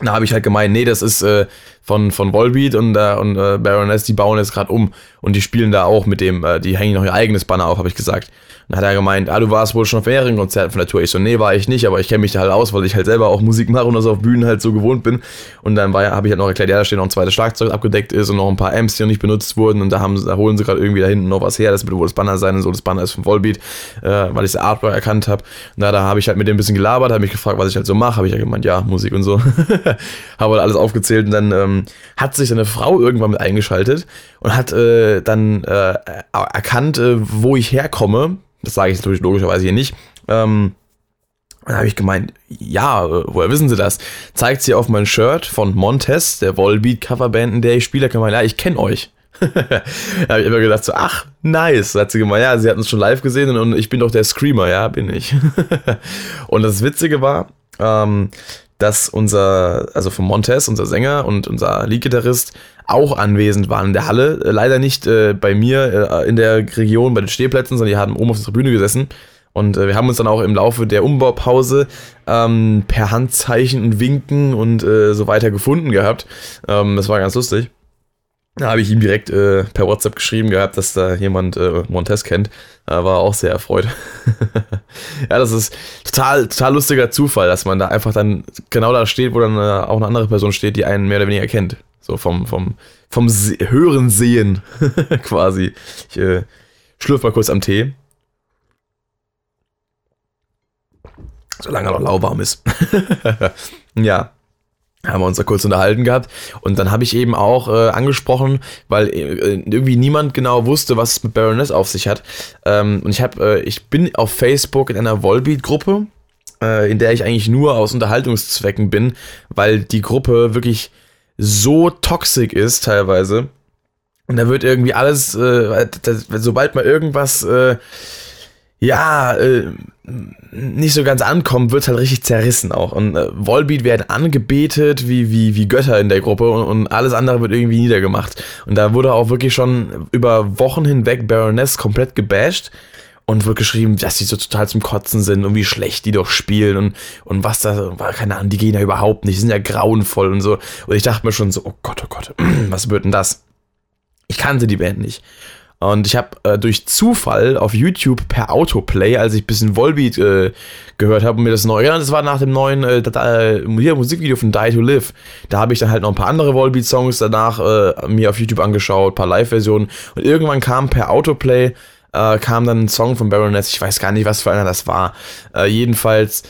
[0.00, 1.46] Da habe ich halt gemeint, nee, das ist äh,
[1.82, 5.40] von, von Volbeat und, äh, und äh, Baroness, die bauen jetzt gerade um und die
[5.40, 7.94] spielen da auch mit dem, äh, die hängen noch ihr eigenes Banner auf, habe ich
[7.94, 8.30] gesagt.
[8.68, 11.00] Dann hat er gemeint, ah, du warst wohl schon auf mehreren Konzerten von der Tour.
[11.00, 12.94] Ich so, nee, war ich nicht, aber ich kenne mich da halt aus, weil ich
[12.94, 15.22] halt selber auch Musik mache und das auf Bühnen halt so gewohnt bin.
[15.62, 18.12] Und dann habe ich halt noch erklärt, ja, da steht noch ein zweites Schlagzeug abgedeckt
[18.12, 19.80] ist und noch ein paar Amps, die noch nicht benutzt wurden.
[19.80, 21.70] Und da, haben, da holen sie gerade irgendwie da hinten noch was her.
[21.70, 22.70] Das wird wohl das Banner sein und so.
[22.70, 23.56] Das Banner ist von Volbeat,
[24.02, 25.42] äh, weil ich das Artwork erkannt habe.
[25.76, 27.76] Na, da habe ich halt mit dem ein bisschen gelabert, habe mich gefragt, was ich
[27.76, 28.16] halt so mache.
[28.16, 29.40] Habe ich ja gemeint, ja, Musik und so.
[30.38, 31.84] habe alles aufgezählt und dann ähm,
[32.16, 34.06] hat sich eine Frau irgendwann mit eingeschaltet
[34.40, 35.94] und hat äh, dann äh,
[36.32, 39.94] erkannt, äh, wo ich herkomme das sage ich natürlich logischerweise hier nicht.
[40.26, 40.74] Ähm,
[41.64, 43.98] dann habe ich gemeint, ja, woher wissen Sie das?
[44.34, 48.08] Zeigt sie auf mein Shirt von Montes, der Volbeat Coverband, in der ich spiele.
[48.08, 49.12] Kann man, ja, ich kenne euch.
[49.40, 49.82] da
[50.28, 51.92] habe ich immer gedacht, so, ach, nice.
[51.92, 54.10] Da hat sie gemeint, ja, sie hatten es schon live gesehen und ich bin doch
[54.10, 55.34] der Screamer, ja, bin ich.
[56.48, 58.30] und das Witzige war, ähm,
[58.78, 62.52] dass unser, also von Montes, unser Sänger und unser Lead-Gitarrist
[62.86, 64.40] auch anwesend waren in der Halle.
[64.44, 68.00] Äh, leider nicht äh, bei mir äh, in der Region bei den Stehplätzen, sondern die
[68.00, 69.08] haben oben auf der Tribüne gesessen.
[69.52, 71.88] Und äh, wir haben uns dann auch im Laufe der Umbaupause
[72.26, 76.26] ähm, per Handzeichen und Winken und äh, so weiter gefunden gehabt.
[76.68, 77.70] Ähm, das war ganz lustig.
[78.58, 82.24] Da habe ich ihm direkt äh, per WhatsApp geschrieben gehabt, dass da jemand äh, Montes
[82.24, 82.50] kennt.
[82.86, 83.86] Da war auch sehr erfreut.
[85.30, 89.32] ja, das ist total, total lustiger Zufall, dass man da einfach dann genau da steht,
[89.32, 91.76] wo dann äh, auch eine andere Person steht, die einen mehr oder weniger kennt.
[92.00, 92.74] So vom, vom,
[93.08, 94.60] vom Se Hören sehen
[95.22, 95.72] quasi.
[96.10, 96.42] Ich äh,
[96.98, 97.94] schlürfe mal kurz am Tee.
[101.60, 102.62] Solange er noch lauwarm ist.
[103.94, 104.32] ja
[105.06, 106.28] haben wir uns da kurz unterhalten gehabt
[106.60, 111.12] und dann habe ich eben auch äh, angesprochen, weil äh, irgendwie niemand genau wusste, was
[111.12, 112.22] es mit Baroness auf sich hat.
[112.64, 116.06] Ähm, und ich habe, äh, ich bin auf Facebook in einer Volbeat-Gruppe,
[116.62, 119.12] äh, in der ich eigentlich nur aus Unterhaltungszwecken bin,
[119.50, 120.90] weil die Gruppe wirklich
[121.36, 123.48] so toxisch ist teilweise.
[124.26, 125.88] Und da wird irgendwie alles, äh,
[126.34, 127.76] sobald mal irgendwas äh,
[128.80, 129.72] ja, äh,
[130.50, 132.92] nicht so ganz ankommt, wird halt richtig zerrissen auch.
[132.92, 137.12] Und äh, Volbeat werden angebetet wie, wie, wie Götter in der Gruppe und, und, alles
[137.12, 138.42] andere wird irgendwie niedergemacht.
[138.66, 142.70] Und da wurde auch wirklich schon über Wochen hinweg Baroness komplett gebasht
[143.26, 146.30] und wird geschrieben, dass die so total zum Kotzen sind und wie schlecht die doch
[146.30, 149.58] spielen und, und was da, keine Ahnung, die gehen ja überhaupt nicht, die sind ja
[149.58, 150.58] grauenvoll und so.
[150.86, 152.34] Und ich dachte mir schon so, oh Gott, oh Gott,
[152.70, 153.42] was wird denn das?
[154.28, 155.22] Ich kannte die Band nicht.
[155.80, 160.18] Und ich habe äh, durch Zufall auf YouTube per Autoplay, als ich ein bisschen Volbeat
[160.18, 160.52] äh,
[160.96, 164.34] gehört habe und mir das neue, ja, das war nach dem neuen äh, äh, Musikvideo
[164.34, 165.12] von Die to Live.
[165.48, 168.58] Da habe ich dann halt noch ein paar andere Volbeat-Songs danach äh, mir auf YouTube
[168.58, 169.88] angeschaut, ein paar Live-Versionen.
[170.16, 171.74] Und irgendwann kam per Autoplay,
[172.12, 174.88] äh, kam dann ein Song von Baroness, ich weiß gar nicht, was für einer das
[174.88, 175.14] war.
[175.54, 176.42] Äh, jedenfalls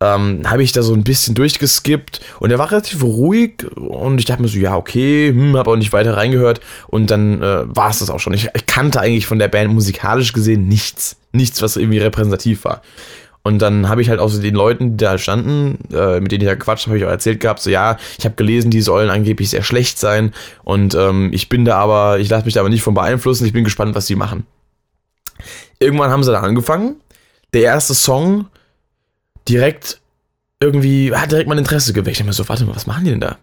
[0.00, 4.26] ähm, habe ich da so ein bisschen durchgeskippt und er war relativ ruhig und ich
[4.26, 7.90] dachte mir so, ja, okay, hm, habe auch nicht weiter reingehört und dann äh, war
[7.90, 8.34] es das auch schon.
[8.34, 11.16] Ich, ich, kannte eigentlich von der Band musikalisch gesehen nichts.
[11.32, 12.82] Nichts, was irgendwie repräsentativ war.
[13.42, 16.42] Und dann habe ich halt auch so den Leuten, die da standen, äh, mit denen
[16.42, 19.08] ich da quatscht, habe ich auch erzählt gehabt, so ja, ich habe gelesen, die sollen
[19.08, 20.34] angeblich sehr schlecht sein.
[20.64, 23.52] Und ähm, ich bin da aber, ich lasse mich da aber nicht von beeinflussen, ich
[23.52, 24.46] bin gespannt, was die machen.
[25.78, 26.96] Irgendwann haben sie da angefangen.
[27.54, 28.46] Der erste Song
[29.48, 30.00] direkt
[30.60, 32.18] irgendwie, hat direkt mein Interesse geweckt.
[32.18, 33.38] Ich mir so, warte mal, was machen die denn da?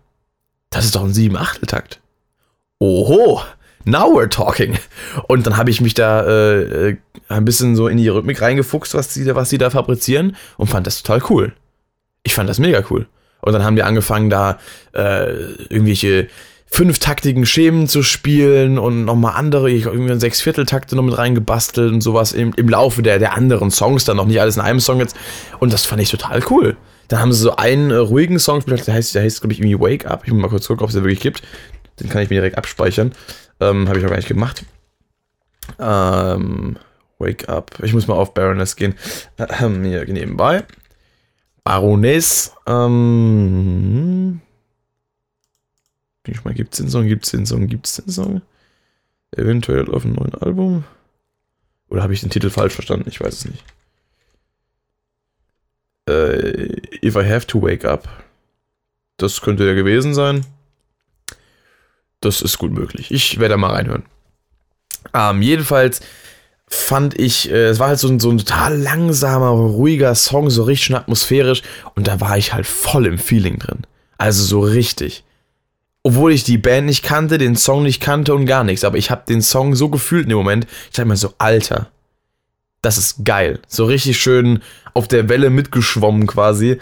[0.70, 2.00] Das ist doch ein 7-8-Takt.
[2.80, 3.42] Oho,
[3.86, 4.78] now we're talking.
[5.28, 6.98] Und dann habe ich mich da äh, äh,
[7.30, 11.02] ein bisschen so in die Rhythmik reingefuchst, was die, was da fabrizieren und fand das
[11.02, 11.54] total cool.
[12.24, 13.08] Ich fand das mega cool.
[13.42, 14.58] Und dann haben die angefangen, da
[14.94, 15.32] äh,
[15.70, 16.30] irgendwelche
[16.74, 22.02] fünftaktigen Schemen zu spielen und nochmal andere, ich irgendwie sechs Vierteltakte noch mit reingebastelt und
[22.02, 25.00] sowas im, im Laufe der, der anderen Songs, dann noch nicht alles in einem Song
[25.00, 25.16] jetzt.
[25.60, 26.76] Und das fand ich total cool.
[27.10, 29.80] Dann haben sie so einen äh, ruhigen Song der heißt, der heißt, glaube ich, irgendwie
[29.80, 30.24] Wake Up.
[30.26, 31.44] Ich muss mal kurz gucken, ob es den wirklich gibt.
[32.00, 33.12] Den kann ich mir direkt abspeichern.
[33.60, 34.66] Ähm, Habe ich auch gar nicht gemacht.
[35.78, 36.78] Ähm,
[37.20, 37.72] Wake Up.
[37.84, 38.96] Ich muss mal auf Baroness gehen.
[39.62, 40.64] Ähm, hier nebenbei.
[41.64, 42.54] Baroness.
[42.66, 44.42] Ähm,
[46.24, 47.08] bin ich mal, gibt's den Song?
[47.08, 47.68] Gibt's den Song?
[47.68, 48.42] Gibt's den Song?
[49.32, 50.84] Eventuell auf einem neuen Album?
[51.90, 53.10] Oder habe ich den Titel falsch verstanden?
[53.10, 53.64] Ich weiß es nicht.
[56.10, 58.08] Äh, If I Have to Wake Up.
[59.18, 60.46] Das könnte ja gewesen sein.
[62.20, 63.12] Das ist gut möglich.
[63.12, 64.04] Ich werde da mal reinhören.
[65.14, 66.02] Ähm, jedenfalls
[66.68, 70.64] fand ich, äh, es war halt so ein, so ein total langsamer, ruhiger Song, so
[70.64, 71.62] richtig schön atmosphärisch.
[71.96, 73.86] Und da war ich halt voll im Feeling drin.
[74.18, 75.24] Also so richtig.
[76.04, 78.84] Obwohl ich die Band nicht kannte, den Song nicht kannte und gar nichts.
[78.84, 80.68] Aber ich habe den Song so gefühlt in dem Moment.
[80.86, 81.90] Ich dachte mir so, Alter,
[82.82, 83.60] das ist geil.
[83.68, 84.62] So richtig schön
[84.94, 86.80] auf der Welle mitgeschwommen quasi.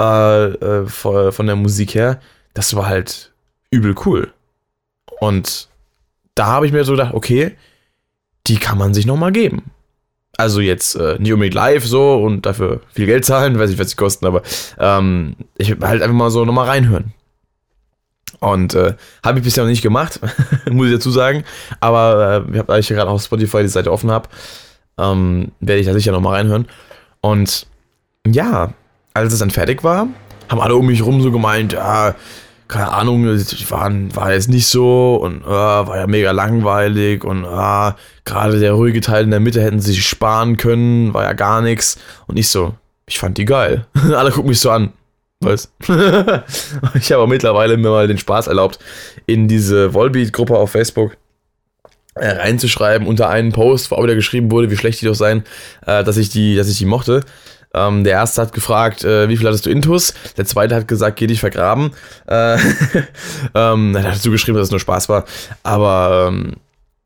[0.00, 2.20] Äh, äh, von der Musik her.
[2.54, 3.32] Das war halt
[3.70, 4.32] übel cool.
[5.20, 5.68] Und
[6.34, 7.56] da habe ich mir so gedacht, okay,
[8.46, 9.70] die kann man sich nochmal geben.
[10.36, 13.90] Also jetzt äh, nicht unbedingt live so und dafür viel Geld zahlen, weiß nicht, was
[13.90, 14.42] sie kosten, aber
[14.78, 17.12] ähm, ich halt einfach mal so nochmal reinhören.
[18.40, 20.20] Und äh, habe ich bisher noch nicht gemacht,
[20.70, 21.44] muss ich dazu sagen.
[21.80, 24.28] Aber äh, ich gerade auf Spotify die Seite offen habe,
[24.98, 26.66] ähm, werde ich da sicher nochmal reinhören.
[27.20, 27.66] Und
[28.26, 28.72] ja,
[29.14, 30.08] als es dann fertig war,
[30.48, 32.14] haben alle um mich rum so gemeint, ja,
[32.68, 37.92] keine Ahnung, war, war jetzt nicht so und äh, war ja mega langweilig und äh,
[38.24, 41.60] gerade der ruhige Teil in der Mitte hätten sie sich sparen können, war ja gar
[41.60, 41.98] nichts.
[42.26, 42.74] Und ich so,
[43.06, 43.86] ich fand die geil.
[44.14, 44.92] alle gucken mich so an.
[45.44, 45.72] Was?
[46.94, 48.78] ich habe mittlerweile mir mal den Spaß erlaubt,
[49.26, 51.16] in diese Volbeat-Gruppe auf Facebook
[52.14, 55.44] äh, reinzuschreiben unter einen Post, wo auch wieder geschrieben wurde, wie schlecht die doch seien,
[55.86, 57.22] äh, dass ich die, dass ich die mochte.
[57.74, 60.14] Ähm, der erste hat gefragt, äh, wie viel hattest du Intus?
[60.36, 61.92] Der zweite hat gesagt, geh dich vergraben.
[62.26, 62.56] Äh,
[63.54, 65.24] ähm, er hat dazu geschrieben, dass es nur Spaß war.
[65.62, 66.56] Aber ähm,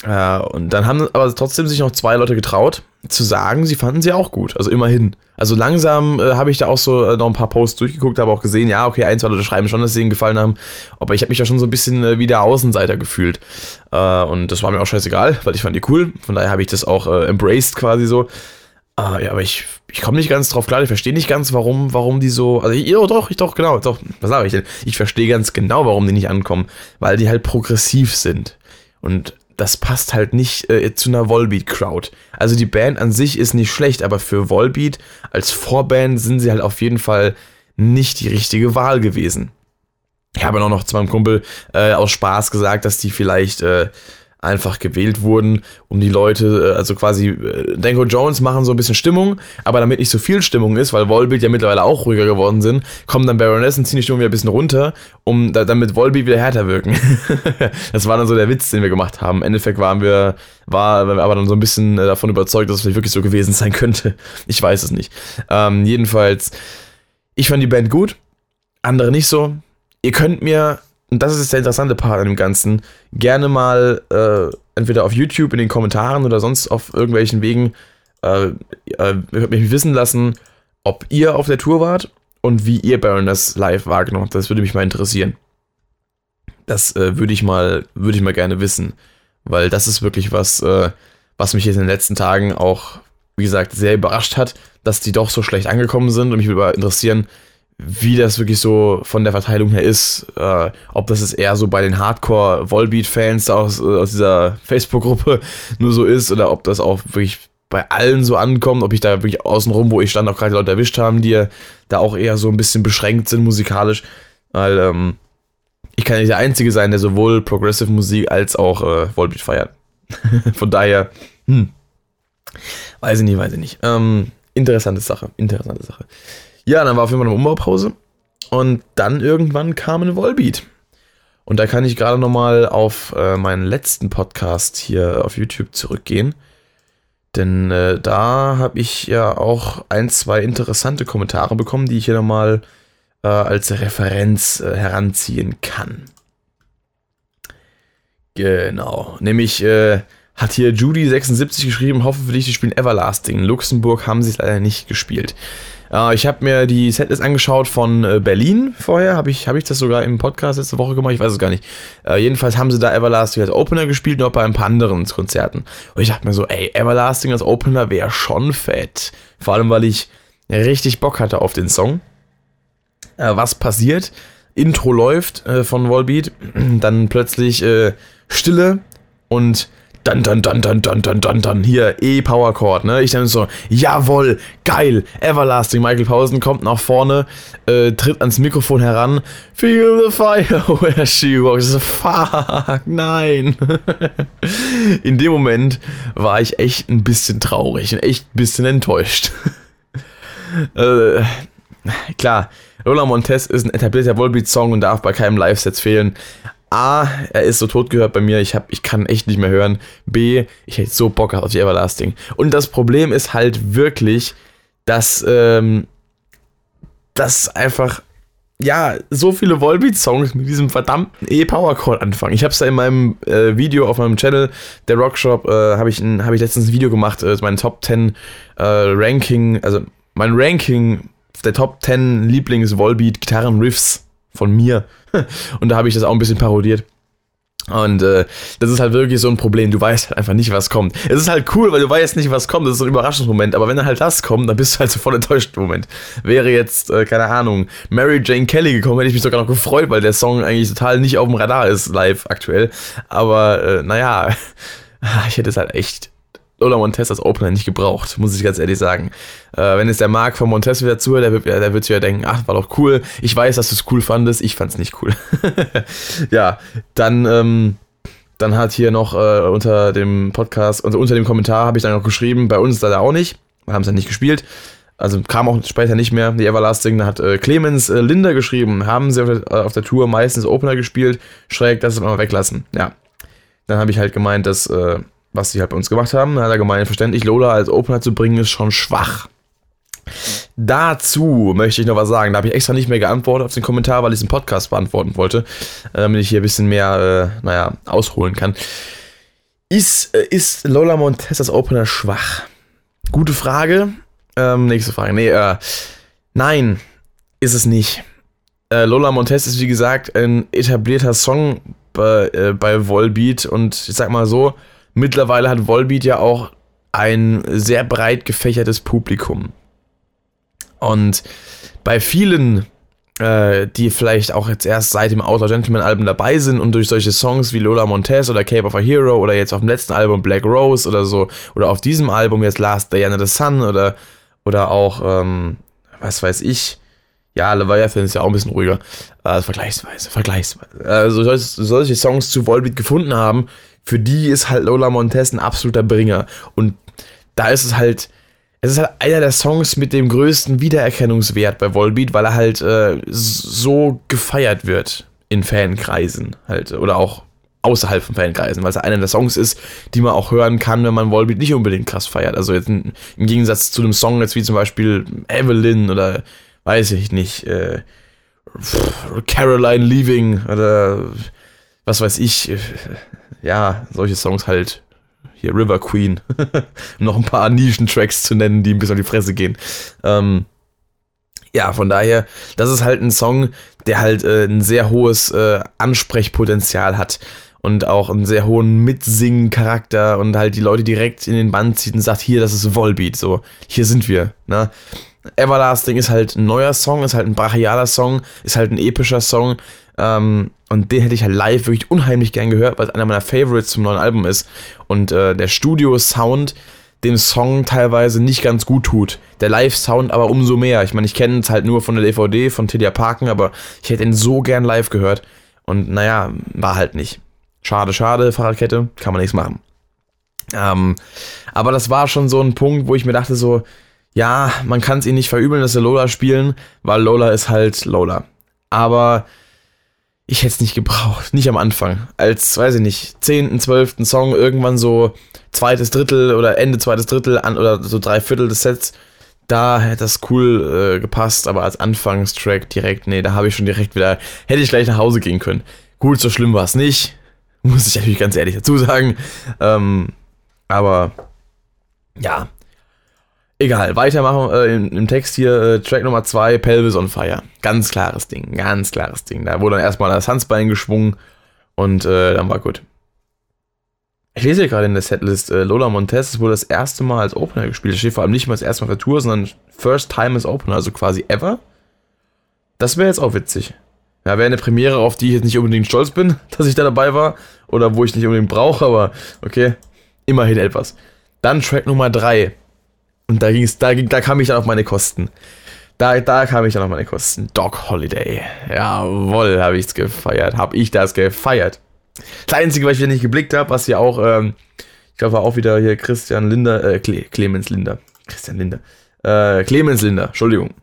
[0.04, 4.02] ja, und dann haben aber trotzdem sich noch zwei Leute getraut, zu sagen, sie fanden
[4.02, 4.56] sie auch gut.
[4.56, 5.16] Also immerhin.
[5.36, 8.30] Also langsam äh, habe ich da auch so äh, noch ein paar Posts durchgeguckt, habe
[8.30, 10.54] auch gesehen, ja, okay, ein, zwei Leute schreiben schon, dass sie ihnen gefallen haben.
[10.98, 13.40] Aber ich habe mich da schon so ein bisschen äh, wie der Außenseiter gefühlt.
[13.90, 16.12] Äh, und das war mir auch scheißegal, weil ich fand die cool.
[16.20, 18.28] Von daher habe ich das auch äh, embraced quasi so.
[18.98, 21.92] Uh, ja, aber ich, ich komme nicht ganz drauf klar, ich verstehe nicht ganz, warum,
[21.92, 22.60] warum die so.
[22.60, 24.62] Also, ich, oh, doch, ich doch, genau, doch, was sage ich denn?
[24.86, 26.64] Ich verstehe ganz genau, warum die nicht ankommen,
[26.98, 28.56] weil die halt progressiv sind.
[29.02, 32.10] Und das passt halt nicht äh, zu einer Volbeat-Crowd.
[32.32, 34.98] Also die Band an sich ist nicht schlecht, aber für Volbeat
[35.30, 37.34] als Vorband sind sie halt auf jeden Fall
[37.76, 39.50] nicht die richtige Wahl gewesen.
[40.36, 41.42] Ich habe auch noch zu meinem Kumpel
[41.72, 43.88] äh, aus Spaß gesagt, dass die vielleicht äh,
[44.46, 48.76] einfach gewählt wurden, um die Leute, äh, also quasi äh, Danko Jones machen so ein
[48.76, 52.24] bisschen Stimmung, aber damit nicht so viel Stimmung ist, weil Volbeat ja mittlerweile auch ruhiger
[52.24, 55.64] geworden sind, kommen dann Baroness und ziehen die Stimmung wieder ein bisschen runter, um da,
[55.64, 56.96] damit Volbeat wieder härter wirken.
[57.92, 59.38] das war dann so der Witz, den wir gemacht haben.
[59.38, 62.82] Im Endeffekt waren wir, war aber dann so ein bisschen äh, davon überzeugt, dass es
[62.82, 64.14] vielleicht wirklich so gewesen sein könnte.
[64.46, 65.12] Ich weiß es nicht.
[65.50, 66.52] Ähm, jedenfalls,
[67.34, 68.16] ich fand die Band gut,
[68.82, 69.56] andere nicht so.
[70.02, 70.78] Ihr könnt mir
[71.10, 75.52] und das ist der interessante Part an dem Ganzen, gerne mal äh, entweder auf YouTube
[75.52, 77.74] in den Kommentaren oder sonst auf irgendwelchen Wegen
[78.22, 78.50] äh,
[78.98, 79.14] äh,
[79.48, 80.38] mich wissen lassen,
[80.84, 84.34] ob ihr auf der Tour wart und wie ihr Baroness live wahrgenommen habt.
[84.34, 85.36] Das würde mich mal interessieren.
[86.66, 88.94] Das äh, würde ich mal, würde ich mal gerne wissen,
[89.44, 90.90] weil das ist wirklich was, äh,
[91.38, 92.98] was mich jetzt in den letzten Tagen auch,
[93.36, 96.74] wie gesagt, sehr überrascht hat, dass die doch so schlecht angekommen sind und mich würde
[96.74, 97.28] interessieren,
[97.78, 100.26] wie das wirklich so von der Verteilung her ist.
[100.36, 105.40] Äh, ob das jetzt eher so bei den Hardcore-Volbeat-Fans aus, äh, aus dieser Facebook-Gruppe
[105.78, 109.22] nur so ist oder ob das auch wirklich bei allen so ankommt, ob ich da
[109.22, 111.46] wirklich außenrum, wo ich stand, auch gerade Leute erwischt haben, die
[111.88, 114.04] da auch eher so ein bisschen beschränkt sind musikalisch.
[114.52, 115.16] Weil ähm,
[115.96, 119.70] ich kann nicht der Einzige sein, der sowohl Progressive Musik als auch äh, Volbeat feiert.
[120.54, 121.10] Von daher,
[121.46, 121.70] hm.
[123.00, 123.78] Weiß ich nicht, weiß ich nicht.
[123.82, 126.06] Ähm, interessante Sache, interessante Sache.
[126.66, 127.92] Ja, dann war auf jeden Fall eine Umbaupause
[128.50, 130.64] und dann irgendwann kam ein Volbeat.
[131.44, 136.34] Und da kann ich gerade nochmal auf äh, meinen letzten Podcast hier auf YouTube zurückgehen.
[137.36, 142.14] Denn äh, da habe ich ja auch ein, zwei interessante Kommentare bekommen, die ich hier
[142.14, 142.62] nochmal
[143.22, 146.02] äh, als Referenz äh, heranziehen kann.
[148.34, 149.16] Genau.
[149.20, 150.00] Nämlich äh,
[150.34, 153.38] hat hier Judy76 geschrieben, hoffe für dich, die spielen Everlasting.
[153.38, 155.36] In Luxemburg haben sie es leider nicht gespielt.
[155.92, 159.16] Äh, ich habe mir die Setlist angeschaut von äh, Berlin vorher.
[159.16, 161.14] Habe ich, hab ich das sogar im Podcast letzte Woche gemacht?
[161.14, 161.64] Ich weiß es gar nicht.
[162.06, 165.64] Äh, jedenfalls haben sie da Everlasting als Opener gespielt auch bei ein paar anderen Konzerten.
[165.94, 169.12] Und ich dachte mir so, ey, Everlasting als Opener wäre schon fett.
[169.38, 170.08] Vor allem, weil ich
[170.50, 172.00] richtig Bock hatte auf den Song.
[173.16, 174.12] Äh, was passiert?
[174.54, 176.32] Intro läuft äh, von Wallbeat,
[176.80, 177.92] dann plötzlich äh,
[178.28, 178.78] Stille
[179.28, 179.68] und
[180.06, 183.02] dann, dann, dann, dann, dann, dann, dann, dann, hier, E-Power Chord, ne?
[183.02, 185.82] Ich dann so, jawoll, geil, Everlasting.
[185.82, 187.26] Michael Pausen kommt nach vorne,
[187.66, 189.20] äh, tritt ans Mikrofon heran,
[189.52, 191.74] feel the fire where she walks.
[191.76, 193.56] Fuck, nein.
[195.02, 195.80] In dem Moment
[196.14, 199.32] war ich echt ein bisschen traurig und echt ein bisschen enttäuscht.
[200.74, 201.22] äh,
[202.16, 202.50] klar,
[202.84, 206.14] Lola Montez ist ein etablierter Volbeat-Song und darf bei keinem Live-Set fehlen.
[206.70, 209.50] A, er ist so tot gehört bei mir, ich, hab, ich kann echt nicht mehr
[209.50, 209.78] hören.
[210.04, 212.14] B, ich hätte so Bock auf die Everlasting.
[212.36, 214.34] Und das Problem ist halt wirklich,
[214.84, 215.86] dass, ähm,
[217.14, 218.02] dass einfach,
[218.60, 222.32] ja, so viele Volbeat-Songs mit diesem verdammten E-Power-Chord anfangen.
[222.32, 224.50] Ich habe es da in meinem äh, Video auf meinem Channel,
[224.88, 228.16] der Rockshop, äh, habe ich, hab ich letztens ein Video gemacht, äh, mein Top 10
[228.56, 229.82] äh, Ranking, also
[230.14, 231.10] mein Ranking
[231.44, 234.05] der Top 10 Lieblings-Volbeat-Gitarren-Riffs
[234.36, 234.84] von mir.
[235.60, 236.84] Und da habe ich das auch ein bisschen parodiert.
[237.68, 238.24] Und äh,
[238.60, 239.72] das ist halt wirklich so ein Problem.
[239.72, 240.94] Du weißt halt einfach nicht, was kommt.
[241.08, 242.66] Es ist halt cool, weil du weißt nicht, was kommt.
[242.66, 243.56] Das ist so ein Überraschungsmoment.
[243.56, 245.88] Aber wenn dann halt das kommt, dann bist du halt so voll enttäuscht im Moment.
[246.22, 249.90] Wäre jetzt, äh, keine Ahnung, Mary Jane Kelly gekommen, hätte ich mich sogar noch gefreut,
[249.90, 252.70] weil der Song eigentlich total nicht auf dem Radar ist, live aktuell.
[253.08, 254.28] Aber äh, naja,
[255.28, 256.10] ich hätte es halt echt
[256.58, 259.10] Lola Montes als Opener nicht gebraucht, muss ich ganz ehrlich sagen.
[259.56, 262.24] Äh, wenn es der Marc von Montes wieder zuhört, der wird, der wird wieder denken,
[262.26, 263.02] ach, war doch cool.
[263.20, 265.12] Ich weiß, dass du es cool fandest, ich fand es nicht cool.
[266.30, 266.58] ja,
[266.94, 267.76] dann, ähm,
[268.38, 271.92] dann hat hier noch äh, unter dem Podcast, also unter dem Kommentar habe ich dann
[271.92, 273.38] noch geschrieben, bei uns leider auch nicht.
[273.66, 274.44] Wir haben es dann nicht gespielt.
[274.98, 276.96] Also kam auch später nicht mehr, die Everlasting.
[276.96, 280.08] Da hat äh, Clemens äh, Linder geschrieben, haben sie auf der, äh, auf der, Tour
[280.08, 282.64] meistens Opener gespielt, schräg, das mal weglassen.
[282.74, 282.92] Ja.
[283.66, 285.00] Dann habe ich halt gemeint, dass äh,
[285.36, 286.36] was sie halt bei uns gemacht haben.
[286.36, 289.28] Da hat er gemeint, verständlich, Lola als Opener zu bringen, ist schon schwach.
[290.56, 292.32] Dazu möchte ich noch was sagen.
[292.32, 295.16] Da habe ich extra nicht mehr geantwortet auf den Kommentar, weil ich diesen Podcast beantworten
[295.16, 295.44] wollte,
[295.92, 298.54] äh, damit ich hier ein bisschen mehr, äh, naja, ausholen kann.
[299.68, 302.42] Ist, äh, ist Lola Montez als Opener schwach?
[303.10, 303.88] Gute Frage.
[304.36, 305.12] Ähm, nächste Frage.
[305.12, 305.56] Nee, äh,
[306.34, 306.80] nein,
[307.40, 308.04] ist es nicht.
[308.72, 311.60] Äh, Lola Montez ist wie gesagt ein etablierter Song
[311.92, 314.54] bei, äh, bei Volbeat und ich sag mal so,
[314.98, 316.52] Mittlerweile hat Volbeat ja auch
[316.90, 319.50] ein sehr breit gefächertes Publikum.
[320.78, 321.22] Und
[321.84, 322.64] bei vielen,
[323.18, 326.88] äh, die vielleicht auch jetzt erst seit dem Outlaw Gentleman Album dabei sind und durch
[326.88, 329.92] solche Songs wie Lola Montez oder Cape of a Hero oder jetzt auf dem letzten
[329.92, 333.60] Album Black Rose oder so oder auf diesem Album jetzt Last Day Under the Sun
[333.60, 333.96] oder,
[334.46, 335.58] oder auch, ähm,
[336.00, 336.78] was weiß ich,
[337.34, 338.78] ja, Leviathan ist ja auch ein bisschen ruhiger.
[339.22, 340.82] Also vergleichsweise, vergleichsweise.
[340.86, 343.48] Also solche, solche Songs zu Volbeat gefunden haben,
[343.86, 346.26] für die ist halt Lola Montez ein absoluter Bringer.
[346.56, 346.74] Und
[347.36, 348.10] da ist es halt,
[348.60, 352.60] es ist halt einer der Songs mit dem größten Wiedererkennungswert bei Volbeat, weil er halt
[352.60, 357.22] äh, so gefeiert wird in Fankreisen halt oder auch
[357.62, 359.58] außerhalb von Fankreisen, weil es einer der Songs ist,
[359.94, 362.36] die man auch hören kann, wenn man Volbeat nicht unbedingt krass feiert.
[362.36, 366.22] Also jetzt im Gegensatz zu einem Song jetzt wie zum Beispiel Evelyn oder
[366.64, 367.82] weiß ich nicht, äh,
[369.26, 371.10] Caroline Leaving oder
[371.84, 372.50] was weiß ich,
[373.42, 374.82] ja, solche Songs halt.
[375.34, 376.20] Hier River Queen.
[376.98, 379.56] noch ein paar Nischen-Tracks zu nennen, die ein bisschen auf die Fresse gehen.
[380.02, 380.46] Ähm,
[381.52, 383.50] ja, von daher, das ist halt ein Song,
[383.86, 387.18] der halt äh, ein sehr hohes äh, Ansprechpotenzial hat
[387.60, 391.94] und auch einen sehr hohen Mitsingen-Charakter und halt die Leute direkt in den Band zieht
[391.94, 394.70] und sagt, hier, das ist Volbeat, so, hier sind wir, ne?
[395.34, 399.20] Everlasting ist halt ein neuer Song, ist halt ein brachialer Song, ist halt ein epischer
[399.20, 399.56] Song.
[399.98, 403.20] Ähm, und den hätte ich halt live wirklich unheimlich gern gehört, weil es einer meiner
[403.20, 404.48] Favorites zum neuen Album ist.
[404.88, 406.54] Und äh, der Studio-Sound
[407.04, 409.18] dem Song teilweise nicht ganz gut tut.
[409.40, 410.82] Der Live-Sound aber umso mehr.
[410.82, 413.52] Ich meine, ich kenne es halt nur von der DVD, von Tidia Parken, aber
[413.82, 415.22] ich hätte ihn so gern live gehört.
[415.64, 417.20] Und naja, war halt nicht.
[417.62, 419.60] Schade, schade, Fahrradkette, kann man nichts machen.
[420.52, 420.96] Ähm,
[421.52, 423.62] aber das war schon so ein Punkt, wo ich mir dachte so,
[424.14, 427.84] ja, man kann es ihnen nicht verübeln, dass sie Lola spielen, weil Lola ist halt
[427.84, 428.24] Lola.
[428.70, 429.26] Aber
[430.26, 432.08] ich hätte es nicht gebraucht, nicht am Anfang.
[432.16, 435.14] Als, weiß ich nicht, zehnten, zwölften Song, irgendwann so
[435.52, 438.92] zweites Drittel oder Ende zweites Drittel an, oder so drei Viertel des Sets,
[439.46, 443.66] da hätte das cool äh, gepasst, aber als Anfangstrack direkt, nee, da habe ich schon
[443.66, 445.62] direkt wieder, hätte ich gleich nach Hause gehen können.
[446.00, 447.16] Gut, so schlimm war es nicht,
[447.62, 449.16] muss ich natürlich ganz ehrlich dazu sagen.
[449.60, 450.08] Ähm,
[450.66, 451.12] aber
[452.18, 452.48] ja,
[453.58, 457.42] Egal, weitermachen äh, im, im, Text hier, äh, Track Nummer 2, Pelvis on Fire.
[457.62, 459.46] Ganz klares Ding, ganz klares Ding.
[459.46, 461.16] Da wurde dann erstmal das Handbein geschwungen
[461.74, 462.82] und äh, dann war gut.
[464.34, 467.34] Ich lese hier gerade in der Setlist, äh, Lola Montez wurde das erste Mal als
[467.34, 467.94] Opener gespielt.
[467.94, 470.44] Das steht vor allem nicht mal das erste Mal für Tour, sondern First Time as
[470.44, 471.58] Opener, also quasi ever.
[472.76, 473.72] Das wäre jetzt auch witzig.
[474.26, 476.82] Ja, wäre eine Premiere, auf die ich jetzt nicht unbedingt stolz bin, dass ich da
[476.82, 477.36] dabei war.
[477.68, 479.76] Oder wo ich nicht unbedingt brauche, aber okay.
[480.26, 480.96] Immerhin etwas.
[481.40, 482.54] Dann Track Nummer 3.
[483.28, 485.30] Und da ging's, da, da kam ich dann auf meine Kosten.
[485.98, 487.48] Da, da kam ich dann auf meine Kosten.
[487.54, 488.42] Dog Holiday.
[488.68, 490.56] Jawohl, habe ich's gefeiert.
[490.56, 491.80] Habe ich das gefeiert.
[492.46, 494.54] Das Einzige, was ich wieder nicht geblickt habe, was ja auch, ähm,
[495.12, 497.98] ich glaube, war auch wieder hier Christian Linder, äh, Cle Clemens Linder.
[498.26, 498.80] Christian Linder.
[499.22, 500.74] Äh, Clemens Linder, Entschuldigung.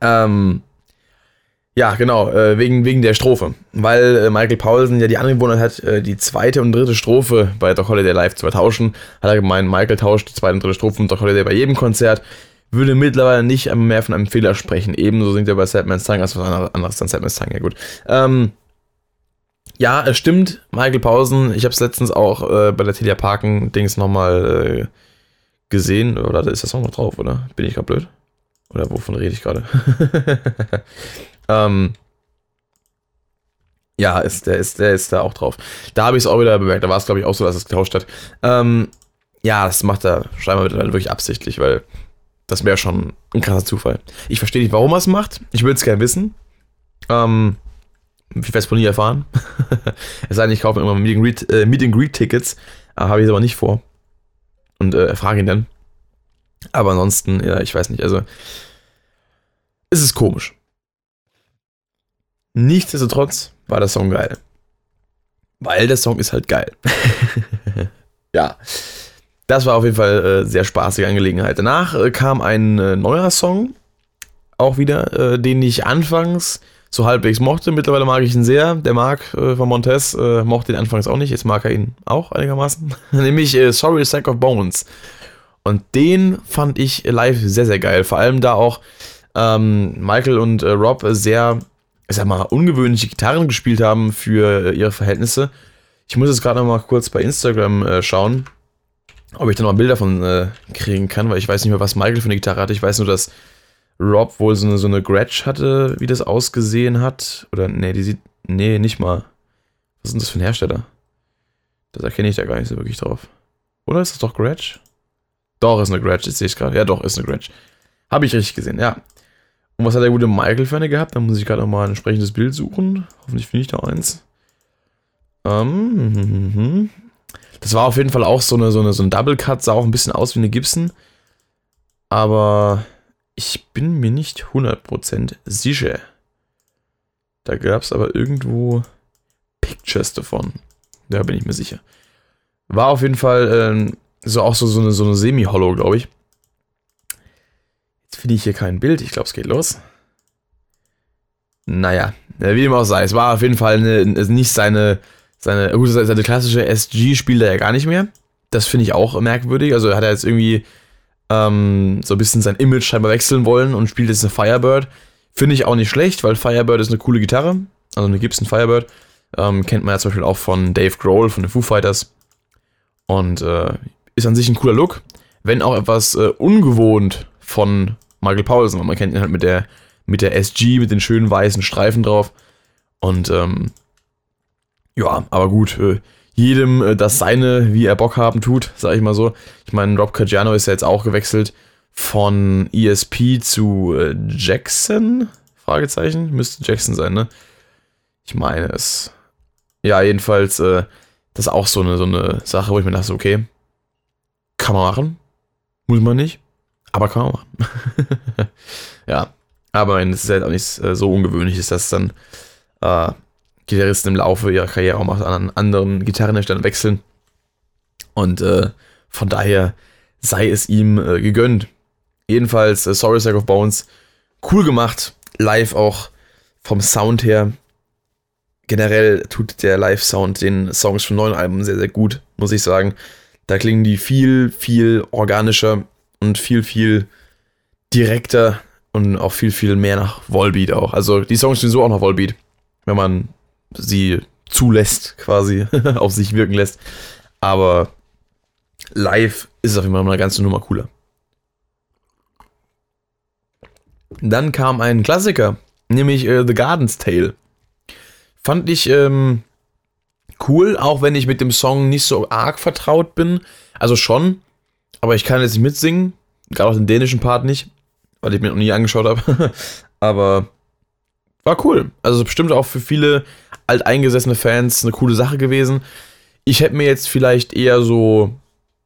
[0.00, 0.62] Ähm,
[1.76, 3.54] ja, genau, äh, wegen, wegen der Strophe.
[3.72, 7.74] Weil äh, Michael Paulsen ja die Angewohnheit hat, äh, die zweite und dritte Strophe bei
[7.74, 8.94] Doc Holiday Live zu tauschen.
[9.20, 11.74] Hat er gemeint, Michael tauscht die zweite und dritte Strophe von Doc Holiday bei jedem
[11.74, 12.22] Konzert.
[12.70, 14.94] Würde mittlerweile nicht mehr von einem Fehler sprechen.
[14.94, 17.74] Ebenso singt er bei Sadman's Tongue, als was anderes dann Sadman's Tongue, ja gut.
[18.06, 18.52] Ähm,
[19.76, 21.52] ja, es stimmt, Michael Pausen.
[21.54, 24.86] Ich habe es letztens auch äh, bei der Telia Parken-Dings nochmal äh,
[25.70, 26.18] gesehen.
[26.18, 27.48] Oder ist das auch noch drauf, oder?
[27.56, 28.06] Bin ich gerade blöd?
[28.70, 29.64] Oder wovon rede ich gerade?
[31.48, 31.94] Ähm,
[33.98, 35.56] ja, ist, der, ist, der ist da auch drauf.
[35.94, 36.82] Da habe ich es auch wieder bemerkt.
[36.82, 38.06] Da war es, glaube ich, auch so, dass es getauscht hat.
[38.42, 38.88] Ähm,
[39.42, 41.82] ja, das macht er scheinbar mittlerweile wirklich absichtlich, weil
[42.46, 44.00] das wäre schon ein krasser Zufall.
[44.28, 45.40] Ich verstehe nicht, warum er es macht.
[45.52, 46.34] Ich würde es gerne wissen.
[47.08, 47.56] Ähm,
[48.30, 49.26] ich werde es von nie erfahren.
[50.28, 52.54] es sei denn, ich kaufe immer Meet and Greet, äh, Tickets.
[52.96, 53.80] Äh, habe ich es aber nicht vor.
[54.78, 55.66] Und äh, frage ihn dann.
[56.72, 58.02] Aber ansonsten, ja, ich weiß nicht.
[58.02, 58.22] Also,
[59.90, 60.54] es ist komisch.
[62.54, 64.38] Nichtsdestotrotz war der Song geil.
[65.60, 66.70] Weil der Song ist halt geil.
[68.34, 68.56] ja.
[69.46, 71.58] Das war auf jeden Fall äh, sehr spaßige Angelegenheit.
[71.58, 73.74] Danach äh, kam ein äh, neuer Song,
[74.56, 77.72] auch wieder, äh, den ich anfangs so halbwegs mochte.
[77.72, 78.76] Mittlerweile mag ich ihn sehr.
[78.76, 81.30] Der Marc äh, von Montez äh, mochte ihn anfangs auch nicht.
[81.30, 82.94] Jetzt mag er ihn auch einigermaßen.
[83.12, 84.86] Nämlich Sorry Sack of Bones.
[85.64, 88.04] Und den fand ich live sehr, sehr geil.
[88.04, 88.80] Vor allem da auch
[89.34, 91.58] ähm, Michael und Rob sehr
[92.08, 95.50] ich sag mal, ungewöhnliche Gitarren gespielt haben für ihre Verhältnisse.
[96.08, 98.44] Ich muss jetzt gerade noch mal kurz bei Instagram äh, schauen,
[99.36, 101.96] ob ich da noch Bilder von äh, kriegen kann, weil ich weiß nicht mehr, was
[101.96, 102.72] Michael für eine Gitarre hatte.
[102.72, 103.30] Ich weiß nur, dass
[103.98, 107.46] Rob wohl so eine, so eine Gretsch hatte, wie das ausgesehen hat.
[107.52, 109.24] Oder, nee, die sieht, nee, nicht mal.
[110.02, 110.86] Was ist denn das für ein Hersteller?
[111.92, 113.28] Das erkenne ich da gar nicht so wirklich drauf.
[113.86, 114.78] Oder ist das doch Gretsch?
[115.60, 116.76] Doch, ist eine Gretsch, jetzt sehe ich gerade.
[116.76, 117.50] Ja, doch, ist eine Gretsch.
[118.10, 118.96] Habe ich richtig gesehen, ja.
[119.76, 121.16] Und was hat der gute Michael für eine gehabt?
[121.16, 123.06] Da muss ich gerade noch mal ein entsprechendes Bild suchen.
[123.22, 124.22] Hoffentlich finde ich da eins.
[125.44, 126.90] Ähm,
[127.60, 129.72] das war auf jeden Fall auch so eine, so eine, so ein Double Cut, sah
[129.72, 130.92] auch ein bisschen aus wie eine Gibson.
[132.08, 132.84] Aber
[133.34, 135.98] ich bin mir nicht 100% sicher.
[137.42, 138.82] Da gab es aber irgendwo
[139.60, 140.52] Pictures davon.
[141.08, 141.80] Da bin ich mir sicher.
[142.68, 146.08] War auf jeden Fall ähm, so auch so, so eine, so eine Semi-Hollow, glaube ich
[148.24, 149.02] finde ich hier kein Bild.
[149.02, 149.80] Ich glaube, es geht los.
[151.66, 153.02] Naja, wie dem auch sei.
[153.02, 154.98] Es war auf jeden Fall eine, nicht seine,
[155.36, 158.08] seine, gut, seine klassische SG spielt er ja gar nicht mehr.
[158.48, 159.74] Das finde ich auch merkwürdig.
[159.74, 160.64] Also hat er jetzt irgendwie
[161.28, 164.88] ähm, so ein bisschen sein Image scheinbar wechseln wollen und spielt jetzt eine Firebird.
[165.34, 167.58] Finde ich auch nicht schlecht, weil Firebird ist eine coole Gitarre.
[167.94, 168.86] Also eine Gibson Firebird.
[169.36, 172.10] Ähm, kennt man ja zum Beispiel auch von Dave Grohl, von den Foo Fighters.
[173.04, 173.74] Und äh,
[174.14, 175.02] ist an sich ein cooler Look.
[175.42, 178.80] Wenn auch etwas äh, ungewohnt von Michael Paulsen.
[178.80, 179.66] Und man kennt ihn halt mit der,
[180.06, 182.32] mit der SG, mit den schönen weißen Streifen drauf.
[183.00, 183.70] Und ähm,
[184.96, 186.00] ja, aber gut, äh,
[186.34, 189.34] jedem äh, das seine, wie er Bock haben tut, sag ich mal so.
[189.66, 191.52] Ich meine, Rob Caggiano ist ja jetzt auch gewechselt
[191.92, 195.28] von ESP zu äh, Jackson?
[195.54, 196.32] Fragezeichen?
[196.32, 197.28] Müsste Jackson sein, ne?
[198.26, 199.12] Ich meine es.
[199.82, 200.84] Ja, jedenfalls, äh,
[201.34, 203.44] das ist auch so eine, so eine Sache, wo ich mir dachte, okay,
[204.56, 205.16] kann man machen,
[205.86, 206.40] muss man nicht.
[206.94, 207.46] Aber kann man machen.
[209.08, 209.34] ja,
[209.72, 212.12] aber es ist halt auch nicht äh, so ungewöhnlich, ist, dass dann
[212.80, 213.10] äh,
[213.66, 217.00] Gitarristen im Laufe ihrer Karriere auch mal an anderen Gitarrenherstellern wechseln.
[218.14, 218.70] Und äh,
[219.08, 219.74] von daher
[220.20, 221.66] sei es ihm äh, gegönnt.
[222.28, 223.88] Jedenfalls, äh, Sorry Sack of Bones,
[224.52, 225.14] cool gemacht.
[225.38, 226.10] Live auch
[226.62, 227.52] vom Sound her.
[228.68, 232.94] Generell tut der Live-Sound den Songs vom neuen Album sehr, sehr gut, muss ich sagen.
[233.48, 235.82] Da klingen die viel, viel organischer
[236.24, 237.06] und viel, viel
[237.92, 238.60] direkter
[238.92, 240.92] und auch viel, viel mehr nach Volbeat auch.
[240.92, 242.34] Also die Songs sind so auch nach Volbeat,
[242.86, 243.28] wenn man
[243.76, 246.78] sie zulässt, quasi, auf sich wirken lässt.
[247.40, 247.90] Aber
[248.92, 250.88] live ist es auf jeden Fall eine ganze Nummer cooler.
[254.20, 255.56] Dann kam ein Klassiker,
[255.88, 257.34] nämlich äh, The Garden's Tale.
[258.42, 259.42] Fand ich ähm,
[260.48, 263.40] cool, auch wenn ich mit dem Song nicht so arg vertraut bin.
[263.78, 264.40] Also schon,
[265.04, 266.14] aber ich kann jetzt nicht mitsingen.
[266.48, 267.68] Gerade auch den dänischen Part nicht,
[268.22, 269.52] weil ich mir noch nie angeschaut habe.
[270.00, 270.48] aber
[271.42, 271.90] war cool.
[272.00, 273.22] Also bestimmt auch für viele
[273.66, 275.82] alteingesessene Fans eine coole Sache gewesen.
[276.44, 278.34] Ich hätte mir jetzt vielleicht eher so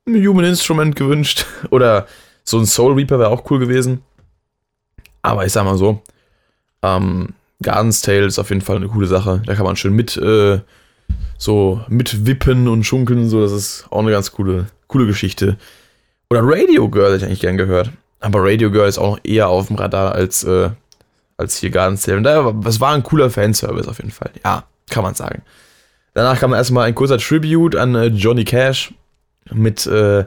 [0.08, 2.08] ein Human Instrument gewünscht oder
[2.42, 4.02] so ein Soul Reaper wäre auch cool gewesen.
[5.22, 6.02] Aber ich sag mal so,
[6.82, 7.28] ähm,
[7.62, 9.40] Garden's Tale ist auf jeden Fall eine coole Sache.
[9.46, 10.58] Da kann man schön mit äh,
[11.38, 13.40] so mitwippen und schunkeln so.
[13.40, 15.58] Das ist auch eine ganz coole, coole Geschichte.
[16.30, 17.90] Oder Radio Girl hätte ich eigentlich gern gehört.
[18.20, 20.70] Aber Radio Girl ist auch noch eher auf dem Radar als, äh,
[21.36, 22.18] als hier Garden's Tale.
[22.18, 24.30] Und daher, es war ein cooler Fanservice auf jeden Fall.
[24.44, 25.42] Ja, kann man sagen.
[26.14, 28.92] Danach kam erstmal ein kurzer Tribute an äh, Johnny Cash
[29.50, 30.24] mit, äh,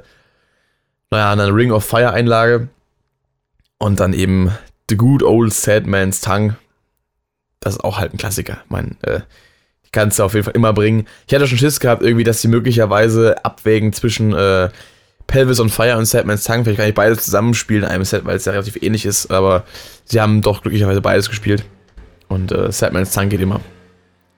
[1.11, 2.69] naja, einer Ring of Fire Einlage.
[3.77, 4.51] Und dann eben
[4.89, 6.55] The Good Old Sad Man's Tongue.
[7.59, 8.59] Das ist auch halt ein Klassiker.
[8.63, 9.19] Ich meine, äh,
[9.85, 11.07] die kannst du auf jeden Fall immer bringen.
[11.27, 14.69] Ich hatte schon Schiss gehabt, irgendwie, dass sie möglicherweise abwägen zwischen äh,
[15.27, 16.63] Pelvis on Fire und Sad Man's Tongue.
[16.63, 19.31] Vielleicht kann ich beides zusammenspielen in einem Set, weil es ja relativ ähnlich ist.
[19.31, 19.63] Aber
[20.05, 21.65] sie haben doch glücklicherweise beides gespielt.
[22.27, 23.61] Und äh, Sad Man's Tongue geht immer.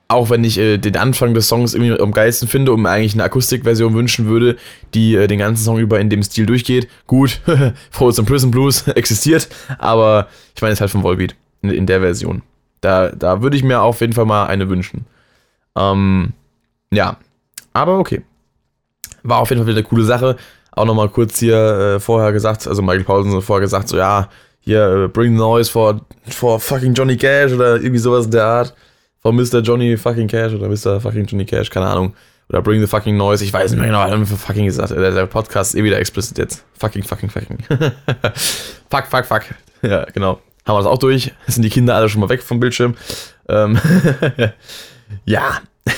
[0.06, 3.14] Auch wenn ich äh, den Anfang des Songs irgendwie am geilsten finde und mir eigentlich
[3.14, 4.56] eine Akustikversion wünschen würde,
[4.92, 6.88] die äh, den ganzen Song über in dem Stil durchgeht.
[7.06, 7.40] Gut,
[7.90, 12.42] Frozen Prison Blues existiert, aber ich meine, es halt von Volbeat in, in, der Version.
[12.82, 15.06] Da, da würde ich mir auf jeden Fall mal eine wünschen.
[15.74, 16.34] Ähm,
[16.92, 17.16] ja,
[17.72, 18.22] aber okay.
[19.22, 20.36] War auf jeden Fall wieder eine coole Sache.
[20.76, 24.28] Auch nochmal kurz hier äh, vorher gesagt, also Michael Paulsen vorher gesagt, so ja,
[24.60, 28.44] hier, äh, bring the noise for, for fucking Johnny Cash oder irgendwie sowas in der
[28.44, 28.74] Art
[29.20, 29.60] von Mr.
[29.60, 31.00] Johnny fucking Cash oder Mr.
[31.00, 32.14] fucking Johnny Cash, keine Ahnung.
[32.48, 34.90] Oder Bring the fucking Noise, ich weiß nicht mehr genau, haben wir fucking gesagt.
[34.90, 36.64] Der, der Podcast ist eh wieder explicit jetzt.
[36.78, 37.58] Fucking, fucking, fucking.
[38.90, 39.42] fuck, fuck, fuck.
[39.82, 40.40] Ja, genau.
[40.66, 41.32] Haben wir das auch durch.
[41.46, 42.96] Sind die Kinder alle schon mal weg vom Bildschirm.
[43.48, 43.78] Ähm
[45.24, 45.60] ja.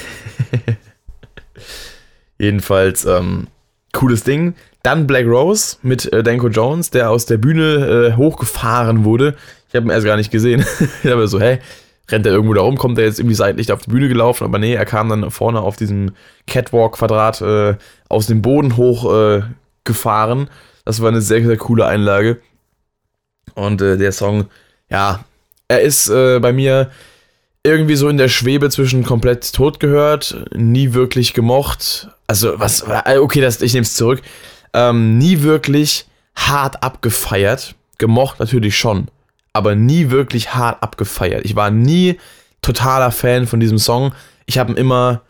[2.38, 3.48] Jedenfalls, ähm,
[3.96, 4.54] cooles Ding.
[4.82, 9.34] Dann Black Rose mit äh, Danko Jones, der aus der Bühne äh, hochgefahren wurde.
[9.68, 10.64] Ich habe ihn erst gar nicht gesehen.
[11.02, 11.58] ich habe so, hey,
[12.08, 14.58] rennt er irgendwo da rum, kommt er jetzt irgendwie seitlich auf die Bühne gelaufen, aber
[14.58, 16.12] nee, er kam dann vorne auf diesem
[16.46, 17.74] Catwalk-Quadrat äh,
[18.08, 19.42] aus dem Boden hoch äh.
[20.84, 22.40] Das war eine sehr, sehr coole Einlage.
[23.54, 24.46] Und äh, der Song,
[24.90, 25.24] ja,
[25.68, 26.90] er ist äh, bei mir
[27.66, 32.08] irgendwie so in der Schwebe zwischen komplett tot gehört, nie wirklich gemocht.
[32.26, 34.22] Also, was, äh, okay, das, ich nehme es zurück.
[34.72, 37.74] Ähm, nie wirklich hart abgefeiert.
[37.98, 39.08] Gemocht natürlich schon
[39.56, 41.46] aber nie wirklich hart abgefeiert.
[41.46, 42.18] Ich war nie
[42.60, 44.12] totaler Fan von diesem Song.
[44.44, 45.22] Ich habe ihn immer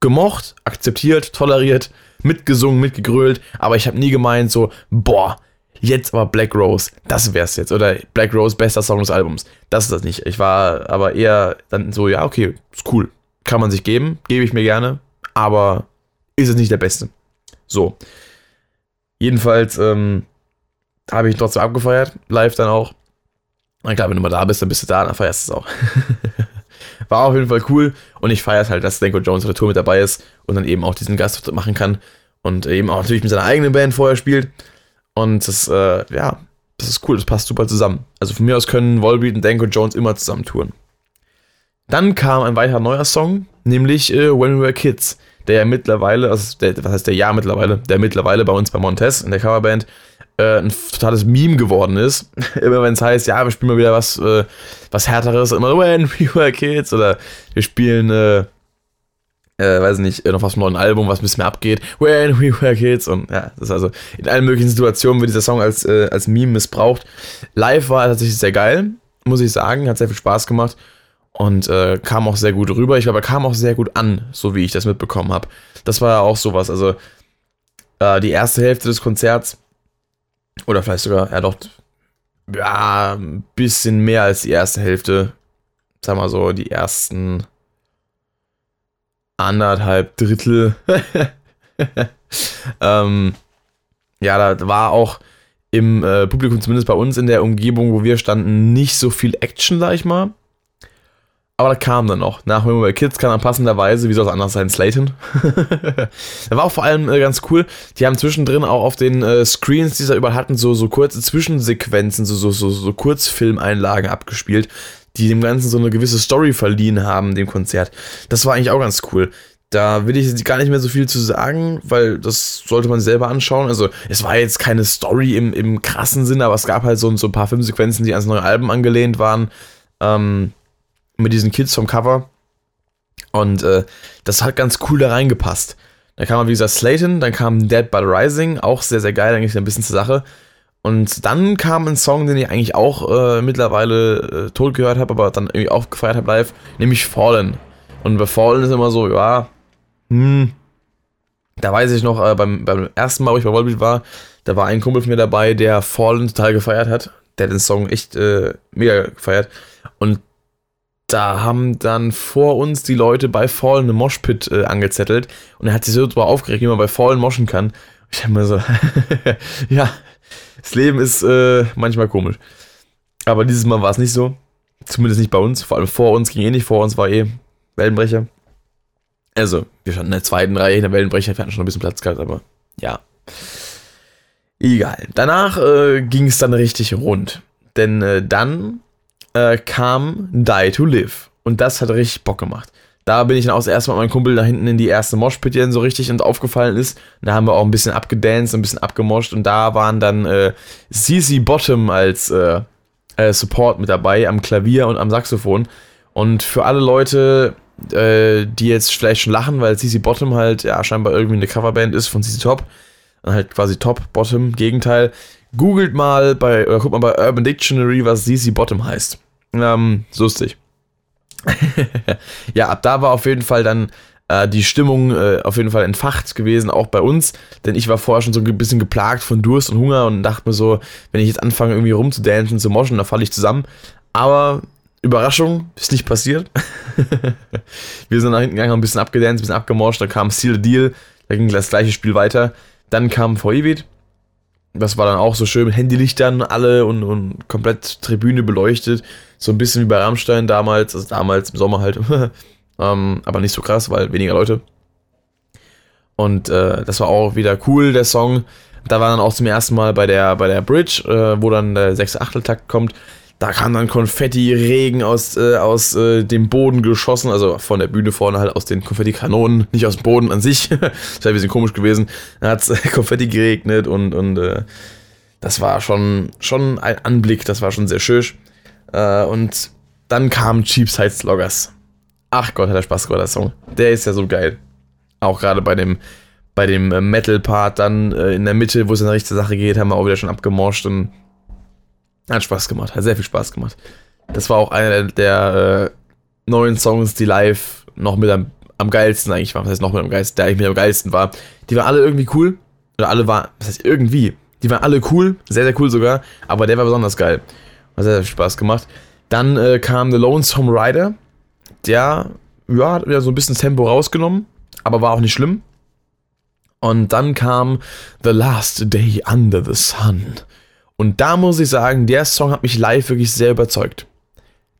[0.00, 1.90] gemocht, akzeptiert, toleriert,
[2.22, 5.40] mitgesungen, mitgegrölt, aber ich habe nie gemeint so, boah,
[5.80, 7.72] jetzt aber Black Rose, das wär's jetzt.
[7.72, 9.44] Oder Black Rose, bester Song des Albums.
[9.70, 10.26] Das ist das nicht.
[10.26, 13.10] Ich war aber eher dann so, ja, okay, ist cool.
[13.44, 14.98] Kann man sich geben, gebe ich mir gerne,
[15.34, 15.86] aber
[16.36, 17.08] ist es nicht der beste.
[17.66, 17.96] So.
[19.18, 20.24] Jedenfalls ähm,
[21.10, 22.94] habe ich ihn trotzdem abgefeiert, live dann auch.
[23.82, 25.58] Na klar, wenn du mal da bist, dann bist du da, dann feierst du es
[25.58, 25.66] auch.
[27.08, 29.54] War auf jeden Fall cool und ich feiere es halt, dass Danko Jones auf der
[29.54, 31.98] Tour mit dabei ist und dann eben auch diesen Gast machen kann
[32.42, 34.48] und eben auch natürlich mit seiner eigenen Band vorher spielt.
[35.22, 36.38] Und das, äh, ja,
[36.76, 38.04] das ist cool, das passt super zusammen.
[38.20, 40.72] Also von mir aus können Volbeat und Danko Jones immer zusammen touren.
[41.88, 46.30] Dann kam ein weiterer neuer Song, nämlich äh, When We Were Kids, der ja mittlerweile,
[46.30, 49.40] also der, was heißt der ja mittlerweile, der mittlerweile bei uns bei Montez in der
[49.40, 49.86] Coverband
[50.36, 52.30] äh, ein totales Meme geworden ist.
[52.60, 54.44] Immer wenn es heißt, ja, wir spielen mal wieder was, äh,
[54.90, 57.18] was härteres, immer When We Were Kids oder
[57.54, 58.46] wir spielen,
[59.60, 61.80] äh, äh, weiß nicht, noch was vom neuen Album, was ein bisschen mehr abgeht.
[61.98, 65.42] When We Were Kids und ja, das ist also in allen möglichen Situationen wird dieser
[65.42, 67.04] Song als, äh, als Meme missbraucht.
[67.54, 68.90] Live war tatsächlich sehr geil,
[69.24, 70.76] muss ich sagen, hat sehr viel Spaß gemacht
[71.32, 72.98] und äh, kam auch sehr gut rüber.
[72.98, 75.48] Ich glaube, er kam auch sehr gut an, so wie ich das mitbekommen habe.
[75.84, 76.94] Das war ja auch sowas, also
[77.98, 79.58] äh, die erste Hälfte des Konzerts
[80.66, 81.56] oder vielleicht sogar, ja doch,
[82.54, 85.32] ja, ein bisschen mehr als die erste Hälfte.
[86.04, 87.44] Sag mal so, die ersten
[89.38, 90.76] anderthalb Drittel.
[92.80, 93.34] ähm,
[94.20, 95.20] ja, da war auch
[95.70, 99.34] im äh, Publikum, zumindest bei uns in der Umgebung, wo wir standen, nicht so viel
[99.40, 100.30] Action, sag ich mal.
[101.60, 102.46] Aber da kam dann noch.
[102.46, 105.10] Nach Mobile Kids kam dann passenderweise, wie soll es anders sein, Slayton.
[105.42, 107.66] da war auch vor allem äh, ganz cool.
[107.98, 111.20] Die haben zwischendrin auch auf den äh, Screens, die sie überall hatten, so, so kurze
[111.20, 114.68] Zwischensequenzen, so, so, so, so Kurzfilmeinlagen abgespielt,
[115.18, 117.90] die dem Ganzen so eine gewisse Story verliehen haben, dem Konzert.
[118.28, 119.30] Das war eigentlich auch ganz cool.
[119.70, 123.28] Da will ich gar nicht mehr so viel zu sagen, weil das sollte man selber
[123.28, 123.68] anschauen.
[123.68, 127.14] Also, es war jetzt keine Story im, im krassen Sinne, aber es gab halt so,
[127.16, 129.50] so ein paar Filmsequenzen, die ans neue Alben angelehnt waren.
[130.00, 130.52] Ähm,
[131.18, 132.30] mit diesen Kids vom Cover.
[133.32, 133.84] Und äh,
[134.24, 135.76] das hat ganz cool da reingepasst.
[136.16, 139.34] Da kam wie gesagt, Slayton, dann kam Dead by the Rising, auch sehr, sehr geil,
[139.34, 140.24] eigentlich ein bisschen zur Sache.
[140.82, 145.12] Und dann kam ein Song, den ich eigentlich auch äh, mittlerweile äh, tot gehört habe,
[145.12, 147.56] aber dann irgendwie auch gefeiert habe live, nämlich Fallen.
[148.04, 149.48] Und bei Fallen ist immer so, ja,
[150.10, 150.52] hm.
[151.60, 154.02] Da weiß ich noch, äh, beim, beim ersten Mal, wo ich bei Volbeat war,
[154.44, 157.10] da war ein Kumpel von mir dabei, der Fallen total gefeiert hat.
[157.36, 159.48] Der hat den Song echt äh, mega gefeiert.
[159.98, 160.20] Und
[161.08, 165.28] da haben dann vor uns die Leute bei Fallen eine Moshpit äh, angezettelt.
[165.58, 167.72] Und er hat sich so drüber aufgeregt, wie man bei Fallen moschen kann.
[168.10, 168.62] Ich habe mir so,
[169.68, 169.90] ja,
[170.60, 172.38] das Leben ist äh, manchmal komisch.
[173.24, 174.36] Aber dieses Mal war es nicht so.
[174.84, 175.62] Zumindest nicht bei uns.
[175.62, 176.64] Vor allem vor uns ging eh nicht.
[176.64, 177.26] Vor uns war eh
[177.76, 178.26] Wellenbrecher.
[179.34, 181.80] Also, wir standen in der zweiten Reihe in der Wellenbrecher, wir hatten schon ein bisschen
[181.80, 182.40] Platz gehabt, aber
[182.80, 183.00] ja.
[184.58, 185.06] Egal.
[185.14, 187.42] Danach äh, ging es dann richtig rund.
[187.76, 188.80] Denn äh, dann
[189.34, 191.30] äh, kam Die to Live.
[191.44, 192.72] Und das hat richtig Bock gemacht.
[193.08, 194.88] Da bin ich dann auch das erste Mal mit meinem Kumpel da hinten in die
[194.88, 197.00] erste Moshpit, die dann so richtig und aufgefallen ist.
[197.22, 199.32] Da haben wir auch ein bisschen abgedanced, ein bisschen abgemoscht.
[199.32, 200.52] Und da waren dann äh,
[200.92, 202.60] CC Bottom als äh,
[203.16, 205.68] äh, Support mit dabei am Klavier und am Saxophon.
[206.12, 207.54] Und für alle Leute,
[207.92, 211.94] äh, die jetzt vielleicht schon lachen, weil CC Bottom halt ja scheinbar irgendwie eine Coverband
[211.94, 212.64] ist von CC Top.
[213.22, 215.12] Und halt quasi Top, Bottom, Gegenteil.
[215.56, 219.18] Googelt mal bei, oder guckt mal bei Urban Dictionary, was CC Bottom heißt.
[219.54, 220.58] Ähm, lustig.
[222.54, 223.90] ja, ab da war auf jeden Fall dann
[224.28, 227.32] äh, die Stimmung äh, auf jeden Fall entfacht gewesen, auch bei uns.
[227.64, 230.42] Denn ich war vorher schon so ein bisschen geplagt von Durst und Hunger und dachte
[230.46, 230.80] mir so,
[231.12, 233.64] wenn ich jetzt anfange irgendwie rumzudancen, zu moschen, dann falle ich zusammen.
[234.12, 234.62] Aber
[235.02, 236.50] Überraschung, ist nicht passiert.
[238.08, 240.58] wir sind nach hinten gegangen, haben ein bisschen abgedanced, ein bisschen abgemorscht, da kam Seal
[240.58, 240.92] Deal,
[241.28, 242.52] da ging das gleiche Spiel weiter.
[242.90, 243.84] Dann kam Foivit.
[244.74, 249.02] Das war dann auch so schön mit Handylichtern alle und, und komplett Tribüne beleuchtet.
[249.38, 251.98] So ein bisschen wie bei Rammstein damals, also damals im Sommer halt.
[252.78, 254.60] ähm, aber nicht so krass, weil weniger Leute.
[256.16, 258.44] Und äh, das war auch wieder cool, der Song.
[258.86, 261.74] Da war dann auch zum ersten Mal bei der, bei der Bridge, äh, wo dann
[261.74, 262.92] der 6 Achteltakt kommt.
[263.38, 268.10] Da kam dann Konfetti-Regen aus, äh, aus äh, dem Boden geschossen, also von der Bühne
[268.10, 270.68] vorne halt aus den Konfetti-Kanonen, nicht aus dem Boden an sich.
[270.70, 272.08] das wäre ein bisschen komisch gewesen.
[272.40, 274.64] Da hat es Konfetti geregnet und, und äh,
[275.40, 278.24] das war schon, schon ein Anblick, das war schon sehr schön.
[278.92, 279.70] Äh, und
[280.08, 281.72] dann kam Cheapside Sloggers.
[282.30, 283.52] Ach Gott, hat der Spaß gemacht, der Song.
[283.76, 284.58] Der ist ja so geil.
[285.20, 285.98] Auch gerade bei dem,
[286.54, 289.56] bei dem äh, Metal-Part dann äh, in der Mitte, wo es in der richtige Sache
[289.56, 291.12] geht, haben wir auch wieder schon abgemorscht und
[292.36, 293.76] hat Spaß gemacht, hat sehr viel Spaß gemacht.
[294.32, 299.32] Das war auch einer der äh, neuen Songs, die live noch mit am, am geilsten
[299.32, 299.64] eigentlich waren.
[299.64, 301.30] Das heißt, noch mit am geilsten, der eigentlich mit am geilsten war.
[301.70, 302.58] Die waren alle irgendwie cool.
[302.98, 304.36] Oder alle waren, das heißt irgendwie.
[304.62, 306.22] Die waren alle cool, sehr, sehr cool sogar.
[306.48, 307.40] Aber der war besonders geil.
[307.96, 308.88] Hat sehr, sehr viel Spaß gemacht.
[309.28, 311.14] Dann äh, kam The Lonesome Rider.
[311.86, 312.30] Der,
[312.66, 314.46] ja, hat wieder so ein bisschen Tempo rausgenommen.
[314.84, 315.62] Aber war auch nicht schlimm.
[316.80, 317.80] Und dann kam
[318.22, 320.34] The Last Day Under the Sun.
[320.98, 324.06] Und da muss ich sagen, der Song hat mich live wirklich sehr überzeugt.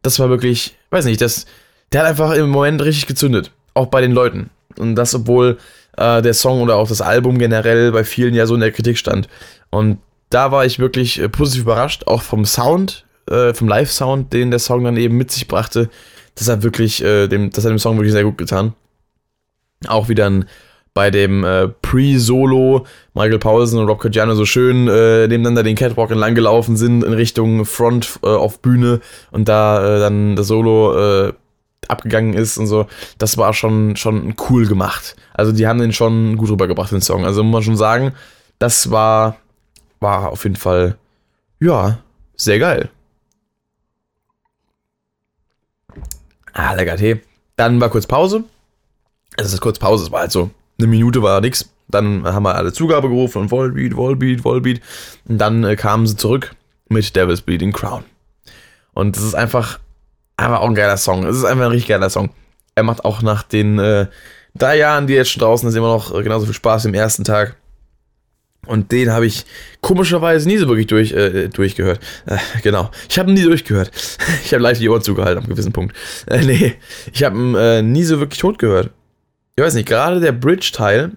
[0.02, 1.46] Das war wirklich, weiß nicht, das,
[1.92, 3.52] der hat einfach im Moment richtig gezündet.
[3.72, 4.50] Auch bei den Leuten.
[4.76, 5.58] Und das, obwohl
[5.96, 8.98] äh, der Song oder auch das Album generell bei vielen ja so in der Kritik
[8.98, 9.28] stand.
[9.70, 9.98] Und
[10.30, 14.58] da war ich wirklich äh, positiv überrascht, auch vom Sound, äh, vom Live-Sound, den der
[14.58, 15.88] Song dann eben mit sich brachte.
[16.34, 18.74] Das hat wirklich, äh, dem, das hat dem Song wirklich sehr gut getan.
[19.86, 20.46] Auch wieder ein
[20.98, 22.84] bei dem äh, Pre-Solo
[23.14, 27.12] Michael Paulsen und Rob Caggiano so schön äh, nebeneinander den Catwalk entlang gelaufen sind in
[27.12, 28.98] Richtung Front äh, auf Bühne
[29.30, 31.32] und da äh, dann das Solo äh,
[31.86, 32.88] abgegangen ist und so.
[33.16, 35.14] Das war schon, schon cool gemacht.
[35.34, 37.24] Also die haben den schon gut rübergebracht, den Song.
[37.24, 38.12] Also muss man schon sagen,
[38.58, 39.36] das war,
[40.00, 40.96] war auf jeden Fall,
[41.60, 42.00] ja,
[42.34, 42.90] sehr geil.
[46.54, 47.20] Ah, lecker Tee.
[47.54, 48.42] Dann war kurz Pause.
[49.36, 51.70] Also es ist kurz Pause, es war halt so eine Minute war nix.
[51.88, 54.80] Dann haben wir alle Zugabe gerufen und Volbeat, Volbeat, Volbeat.
[55.26, 56.54] Und dann äh, kamen sie zurück
[56.88, 58.04] mit Devil's Bleeding Crown.
[58.92, 59.78] Und das ist einfach,
[60.36, 61.24] einfach auch ein geiler Song.
[61.24, 62.30] Es ist einfach ein richtig geiler Song.
[62.74, 64.06] Er macht auch nach den äh,
[64.54, 67.24] drei Jahren, die jetzt schon draußen ist, immer noch genauso viel Spaß wie im ersten
[67.24, 67.56] Tag.
[68.66, 69.46] Und den habe ich
[69.80, 72.00] komischerweise nie so wirklich durch, äh, durchgehört.
[72.26, 72.90] Äh, genau.
[73.08, 73.90] Ich habe ihn nie durchgehört.
[74.44, 75.94] Ich habe live die Ohren zugehalten am gewissen Punkt.
[76.26, 76.74] Äh, nee,
[77.12, 78.90] ich habe ihn äh, nie so wirklich tot gehört.
[79.58, 81.16] Ich weiß nicht, gerade der Bridge-Teil,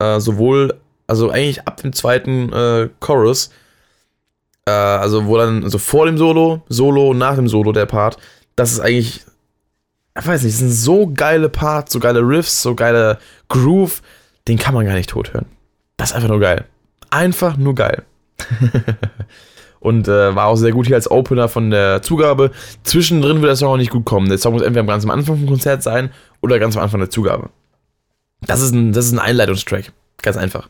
[0.00, 3.52] äh, sowohl, also eigentlich ab dem zweiten äh, Chorus,
[4.66, 8.16] äh, also wo dann, also vor dem Solo, Solo nach dem Solo der Part,
[8.56, 9.24] das ist eigentlich,
[10.18, 13.18] ich weiß nicht, das sind so geile Parts, so geile Riffs, so geile
[13.48, 14.02] Groove,
[14.48, 15.46] den kann man gar nicht tot hören.
[15.96, 16.64] Das ist einfach nur geil.
[17.10, 18.02] Einfach nur geil.
[19.78, 22.50] und äh, war auch sehr gut hier als Opener von der Zugabe.
[22.82, 24.28] Zwischendrin wird der Song auch nicht gut kommen.
[24.28, 26.10] Der Song muss entweder ganz am Anfang vom Konzert sein
[26.40, 27.50] oder ganz am Anfang der Zugabe.
[28.42, 29.92] Das ist ein, das ist ein Einleitungstrack.
[30.22, 30.68] Ganz einfach.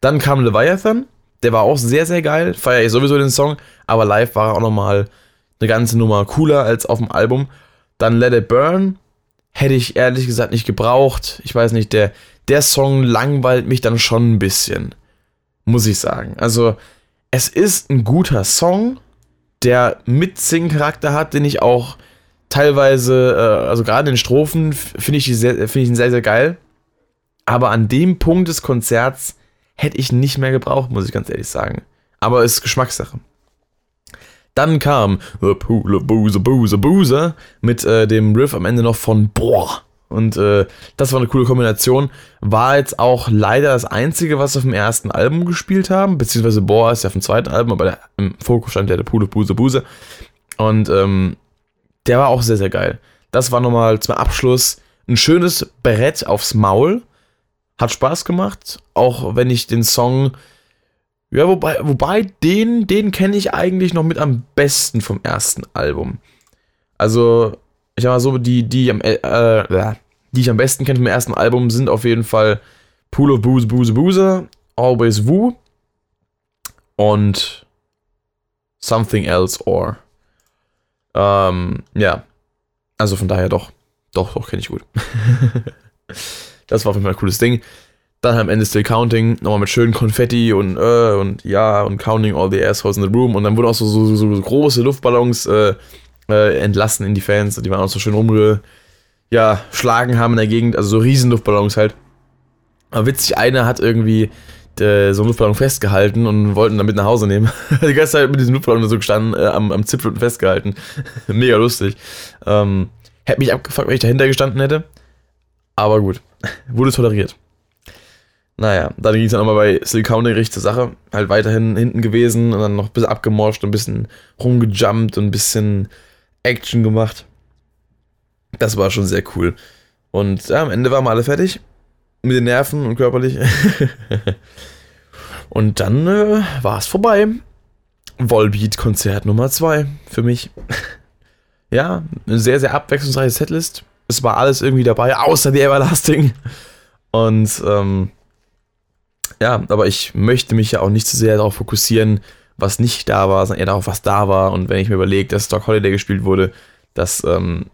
[0.00, 1.06] Dann kam Leviathan.
[1.42, 2.54] Der war auch sehr, sehr geil.
[2.54, 3.56] Feier ich sowieso den Song.
[3.86, 5.06] Aber live war er auch nochmal
[5.60, 7.48] eine ganze Nummer cooler als auf dem Album.
[7.98, 8.98] Dann Let It Burn.
[9.52, 11.40] Hätte ich ehrlich gesagt nicht gebraucht.
[11.44, 12.12] Ich weiß nicht, der,
[12.48, 14.94] der Song langweilt mich dann schon ein bisschen.
[15.64, 16.34] Muss ich sagen.
[16.38, 16.76] Also,
[17.30, 18.98] es ist ein guter Song,
[19.62, 21.96] der Mitsing-Charakter hat, den ich auch
[22.48, 26.58] teilweise, äh, also gerade in den Strophen, finde ich, find ich ihn sehr, sehr geil.
[27.46, 29.36] Aber an dem Punkt des Konzerts
[29.76, 31.82] hätte ich nicht mehr gebraucht, muss ich ganz ehrlich sagen.
[32.20, 33.20] Aber es ist Geschmackssache.
[34.54, 38.96] Dann kam The Pool of Booze, Booze, Booze mit äh, dem Riff am Ende noch
[38.96, 39.82] von Boah.
[40.08, 40.66] Und äh,
[40.96, 42.10] das war eine coole Kombination.
[42.40, 46.16] War jetzt auch leider das einzige, was wir auf dem ersten Album gespielt haben.
[46.16, 49.04] Beziehungsweise Boah ist ja auf dem zweiten Album, aber der, im Fokus stand ja der
[49.04, 49.84] Pool of Booze, Booze.
[50.56, 51.36] Und ähm,
[52.06, 52.98] der war auch sehr, sehr geil.
[53.32, 57.02] Das war nochmal zum Abschluss ein schönes Brett aufs Maul
[57.78, 60.32] hat Spaß gemacht, auch wenn ich den Song.
[61.30, 66.18] Ja, wobei, wobei den, den kenne ich eigentlich noch mit am besten vom ersten Album.
[66.98, 67.56] Also,
[67.96, 69.94] ich sag mal so, die, die, am, äh, äh,
[70.32, 72.60] die ich am besten kenne vom ersten Album sind auf jeden Fall
[73.10, 75.54] Pool of Booze, Booze, Booze, Always Woo
[76.96, 77.66] und
[78.78, 79.98] Something Else or.
[81.14, 82.24] Ähm, ja.
[82.98, 83.72] Also von daher doch.
[84.14, 84.84] Doch, doch, kenne ich gut.
[86.66, 87.60] Das war auf jeden Fall ein cooles Ding.
[88.20, 92.34] Dann am Ende Still Counting, nochmal mit schönen Konfetti und äh, und ja und Counting
[92.34, 93.34] all the assholes in the room.
[93.34, 95.74] Und dann wurden auch so, so, so große Luftballons äh,
[96.28, 97.56] äh, entlassen in die Fans.
[97.56, 98.60] Die waren auch so schön rumgeschlagen
[99.30, 99.60] ja,
[100.18, 101.94] haben in der Gegend, also so riesen Luftballons halt.
[102.90, 104.30] Aber witzig, einer hat irgendwie
[104.80, 107.50] äh, so einen Luftballon festgehalten und wollten damit nach Hause nehmen.
[107.82, 110.74] die ganze Zeit mit diesem Luftballon so gestanden, äh, am, am Zipfel und festgehalten.
[111.26, 111.96] Mega lustig.
[112.44, 112.88] Ähm,
[113.24, 114.84] hätte mich abgefuckt, wenn ich dahinter gestanden hätte.
[115.76, 116.22] Aber gut,
[116.68, 117.36] wurde toleriert.
[118.58, 120.96] Naja, dann ging es dann nochmal bei Still Counting zur Sache.
[121.12, 124.08] Halt weiterhin hinten gewesen und dann noch ein bisschen abgemorscht und ein bisschen
[124.42, 125.88] rumgejumpt und ein bisschen
[126.42, 127.26] Action gemacht.
[128.58, 129.54] Das war schon sehr cool.
[130.10, 131.60] Und ja, am Ende waren wir alle fertig.
[132.22, 133.38] Mit den Nerven und körperlich.
[135.50, 137.26] und dann äh, war es vorbei.
[138.18, 140.50] Volbeat-Konzert Nummer 2 für mich.
[141.70, 146.32] ja, eine sehr, sehr abwechslungsreiche Setlist es war alles irgendwie dabei, außer die Everlasting.
[147.10, 148.10] Und ähm,
[149.40, 152.20] ja, aber ich möchte mich ja auch nicht zu so sehr darauf fokussieren,
[152.56, 154.52] was nicht da war, sondern eher darauf, was da war.
[154.52, 156.52] Und wenn ich mir überlege, dass Stock Holiday gespielt wurde,
[156.94, 157.66] dass ähm,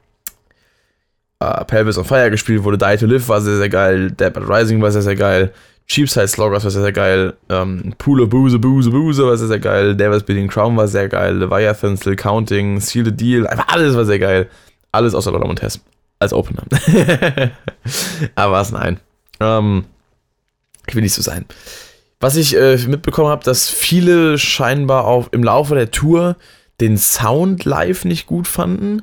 [1.41, 4.49] äh, Pelvis on Fire gespielt wurde, Die to Live war sehr, sehr geil, Dead but
[4.49, 5.53] Rising war sehr, sehr geil,
[5.87, 9.61] Cheapside Sloggers war sehr, sehr geil, ähm, Pool of Booze, Booze, Booze war sehr, sehr
[9.61, 13.97] geil, Devil's Beating Crown war sehr geil, Leviathan, Still Counting, Seal the Deal, einfach alles
[13.97, 14.49] war sehr geil.
[14.95, 15.81] Alles außer Lord Tess
[16.23, 16.65] als Opener.
[18.35, 18.99] Aber was nein.
[19.41, 19.85] Ähm,
[20.87, 21.45] ich will nicht so sein.
[22.21, 26.37] Was ich äh, mitbekommen habe, dass viele scheinbar auch im Laufe der Tour
[26.81, 29.03] den Sound live nicht gut fanden.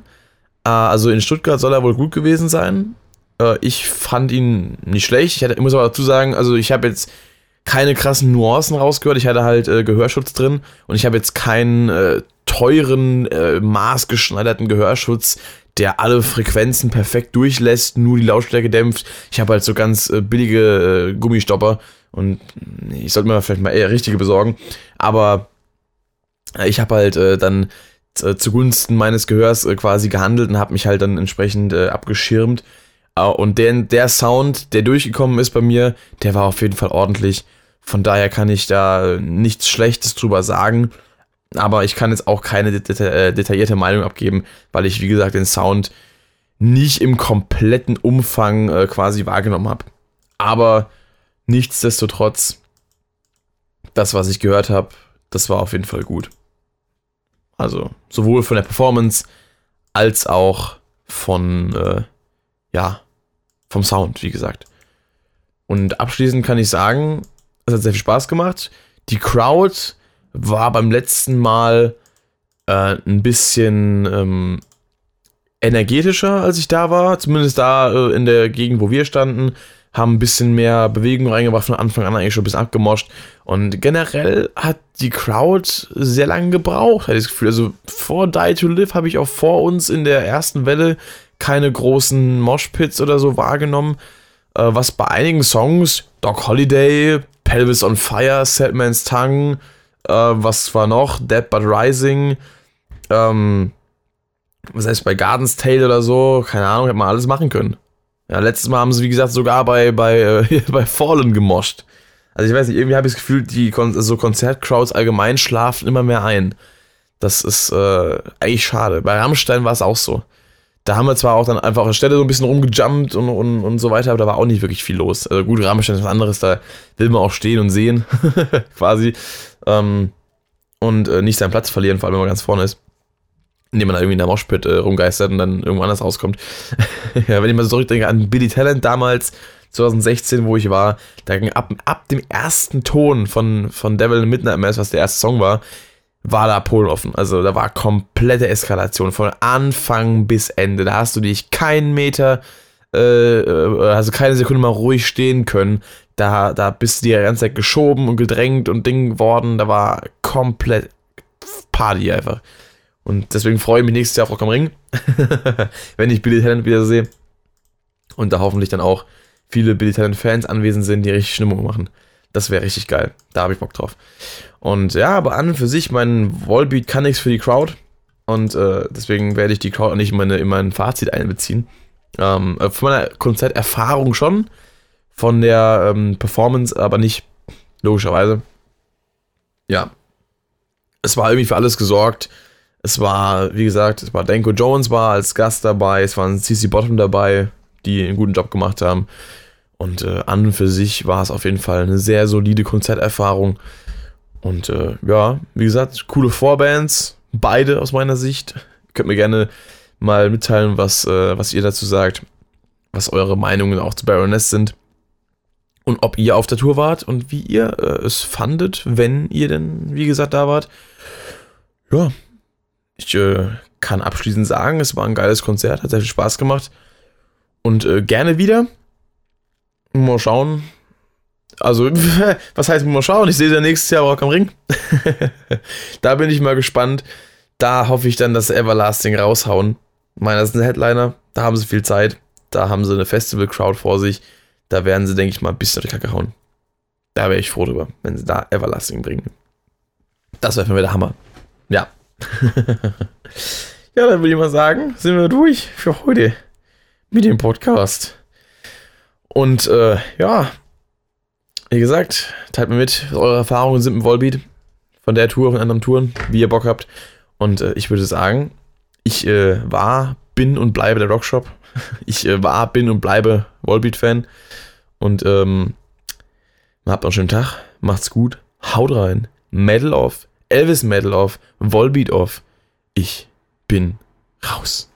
[0.64, 2.94] Äh, also in Stuttgart soll er wohl gut gewesen sein.
[3.40, 5.36] Äh, ich fand ihn nicht schlecht.
[5.36, 7.10] Ich, hatte, ich muss aber dazu sagen, also ich habe jetzt
[7.64, 9.18] keine krassen Nuancen rausgehört.
[9.18, 14.66] Ich hatte halt äh, Gehörschutz drin und ich habe jetzt keinen äh, teuren, äh, maßgeschneiderten
[14.66, 15.38] Gehörschutz,
[15.78, 19.06] der alle Frequenzen perfekt durchlässt, nur die Lautstärke dämpft.
[19.30, 22.40] Ich habe halt so ganz äh, billige äh, Gummistopper und
[22.90, 24.56] ich sollte mir vielleicht mal eher richtige besorgen.
[24.98, 25.48] Aber
[26.58, 27.70] äh, ich habe halt äh, dann
[28.22, 32.64] äh, zugunsten meines Gehörs äh, quasi gehandelt und habe mich halt dann entsprechend abgeschirmt.
[33.14, 37.44] und der, der Sound, der durchgekommen ist bei mir, der war auf jeden Fall ordentlich.
[37.80, 40.90] Von daher kann ich da nichts Schlechtes drüber sagen.
[41.56, 45.34] Aber ich kann jetzt auch keine deta äh, detaillierte Meinung abgeben, weil ich, wie gesagt,
[45.34, 45.90] den Sound
[46.58, 49.84] nicht im kompletten Umfang äh, quasi wahrgenommen habe.
[50.38, 50.90] Aber
[51.46, 52.60] nichtsdestotrotz,
[53.94, 54.90] das, was ich gehört habe,
[55.30, 56.30] das war auf jeden Fall gut.
[57.56, 59.24] Also sowohl von der Performance
[59.92, 60.76] als auch
[61.06, 62.02] von, äh,
[62.72, 63.00] ja,
[63.68, 64.66] vom Sound, wie gesagt.
[65.66, 67.22] Und abschließend kann ich sagen,
[67.66, 68.70] Es hat sehr viel Spaß gemacht.
[69.08, 69.74] Die Crowd
[70.32, 71.94] war beim letzten Mal
[72.66, 74.60] äh, ein bisschen ähm,
[75.60, 77.18] energetischer, als ich da war.
[77.18, 79.52] Zumindest da äh, in der Gegend, wo wir standen.
[79.92, 83.10] Haben ein bisschen mehr Bewegung reingebracht, von Anfang an eigentlich schon ein bisschen abgemoscht.
[83.44, 87.48] Und generell hat die Crowd sehr lange gebraucht, hatte ich das Gefühl.
[87.48, 90.96] Also vor Die to Live habe ich auch vor uns in der ersten Welle
[91.40, 93.96] keine großen Moshpits oder so wahrgenommen.
[94.54, 99.58] Äh, was bei einigen Songs, Doc Holiday, Pelvis on Fire, Sadman's Tongue,
[100.08, 101.18] äh, was war noch?
[101.20, 102.36] Dead But Rising,
[103.10, 103.72] ähm,
[104.72, 107.76] was heißt bei Garden's Tale oder so, keine Ahnung, hätte man alles machen können.
[108.28, 111.84] Ja, letztes Mal haben sie, wie gesagt, sogar bei, bei, äh, bei Fallen gemoscht.
[112.34, 115.88] Also ich weiß nicht, irgendwie habe ich das Gefühl, die Kon so Konzertcrowds allgemein schlafen
[115.88, 116.54] immer mehr ein.
[117.18, 119.02] Das ist äh, eigentlich schade.
[119.02, 120.22] Bei Rammstein war es auch so.
[120.84, 123.64] Da haben wir zwar auch dann einfach der Stelle so ein bisschen rumgejumpt und, und,
[123.64, 125.26] und so weiter, aber da war auch nicht wirklich viel los.
[125.26, 126.60] Also gut, Rammstein ist was anderes, da
[126.96, 128.04] will man auch stehen und sehen,
[128.76, 129.12] quasi.
[129.66, 130.12] Ähm,
[130.78, 132.78] und äh, nicht seinen Platz verlieren, vor allem wenn man ganz vorne ist
[133.72, 136.36] indem man da irgendwie in der Moshpit äh, rumgeistert und dann irgendwo anders rauskommt.
[137.28, 139.32] ja, wenn ich mal so zurückdenke an Billy Talent damals,
[139.70, 144.28] 2016, wo ich war, da ging ab, ab dem ersten Ton von, von Devil in
[144.28, 145.60] Midnight Mass, was der erste Song war,
[146.22, 147.14] war da Polen offen.
[147.14, 150.84] Also da war komplette Eskalation von Anfang bis Ende.
[150.84, 152.42] Da hast du dich keinen Meter,
[152.94, 155.82] äh, äh also keine Sekunde mal ruhig stehen können.
[156.16, 159.56] Da, da bist du die ganze Zeit geschoben und gedrängt und Ding worden.
[159.56, 160.90] Da war komplett
[161.72, 162.42] Party einfach.
[163.02, 164.70] Und deswegen freue ich mich nächstes Jahr auf Rock am Ring,
[165.96, 167.08] wenn ich Billy Talent wieder sehe.
[168.16, 169.06] Und da hoffentlich dann auch
[169.48, 171.88] viele Billy Talent Fans anwesend sind, die richtig Stimmung machen.
[172.32, 173.12] Das wäre richtig geil.
[173.32, 173.96] Da habe ich Bock drauf.
[174.60, 177.74] Und ja, aber an und für sich, mein Wallbeat kann nichts für die Crowd.
[178.26, 181.66] Und äh, deswegen werde ich die Crowd auch nicht in, meine, in mein Fazit einbeziehen.
[182.18, 184.48] Ähm, äh, von meiner Konzerterfahrung schon.
[185.10, 187.24] Von der ähm, Performance aber nicht,
[187.82, 188.42] logischerweise.
[189.68, 189.90] Ja.
[191.02, 192.28] Es war irgendwie für alles gesorgt.
[192.82, 196.68] Es war, wie gesagt, es war Danko Jones war als Gast dabei, es waren CC
[196.68, 197.48] Bottom dabei,
[197.84, 199.06] die einen guten Job gemacht haben.
[199.80, 203.58] Und äh, an und für sich war es auf jeden Fall eine sehr solide Konzerterfahrung.
[204.42, 208.56] Und äh, ja, wie gesagt, coole Vorbands, beide aus meiner Sicht.
[208.92, 209.48] Könnt mir gerne
[209.98, 212.26] mal mitteilen, was, äh, was ihr dazu sagt,
[212.92, 214.74] was eure Meinungen auch zu Baroness sind.
[215.84, 219.48] Und ob ihr auf der Tour wart und wie ihr äh, es fandet, wenn ihr
[219.48, 220.68] denn, wie gesagt, da wart.
[221.90, 222.12] Ja,
[222.98, 223.48] ich äh,
[223.80, 226.70] kann abschließend sagen, es war ein geiles Konzert, hat sehr viel Spaß gemacht.
[227.62, 228.66] Und äh, gerne wieder.
[229.92, 230.62] Mal schauen.
[231.58, 231.90] Also,
[232.54, 233.28] was heißt mal schauen?
[233.28, 234.50] Ich sehe ja nächstes Jahr Rock am Ring.
[236.00, 237.04] da bin ich mal gespannt.
[237.58, 239.76] Da hoffe ich dann, dass Everlasting raushauen.
[240.14, 241.14] Meiner ist ein Headliner.
[241.34, 242.18] Da haben sie viel Zeit.
[242.50, 244.22] Da haben sie eine Festival-Crowd vor sich.
[244.68, 246.32] Da werden sie, denke ich mal, ein bisschen auf die Kacke hauen.
[247.14, 249.30] Da wäre ich froh drüber, wenn sie da Everlasting bringen.
[250.40, 251.14] Das wäre für mich der Hammer.
[251.68, 251.88] Ja,
[253.94, 256.34] ja, dann würde ich mal sagen, sind wir durch für heute
[257.10, 258.18] mit dem Podcast.
[259.32, 260.50] Und äh, ja,
[261.70, 264.40] wie gesagt, teilt mir mit, was eure Erfahrungen sind mit Volbeat.
[265.02, 266.86] Von der Tour, von anderen Touren, wie ihr Bock habt.
[267.38, 268.50] Und äh, ich würde sagen,
[269.02, 271.46] ich äh, war, bin und bleibe der Rockshop.
[272.04, 274.26] Ich äh, war, bin und bleibe Volbeat-Fan.
[274.98, 275.74] Und ähm,
[276.84, 277.62] habt noch einen schönen Tag.
[277.80, 278.38] Macht's gut.
[278.60, 279.28] Haut rein.
[279.52, 280.26] Medal off.
[280.50, 282.42] Elvis Metal auf, Volbeat auf.
[282.94, 283.28] Ich
[283.68, 283.98] bin
[284.44, 284.89] raus.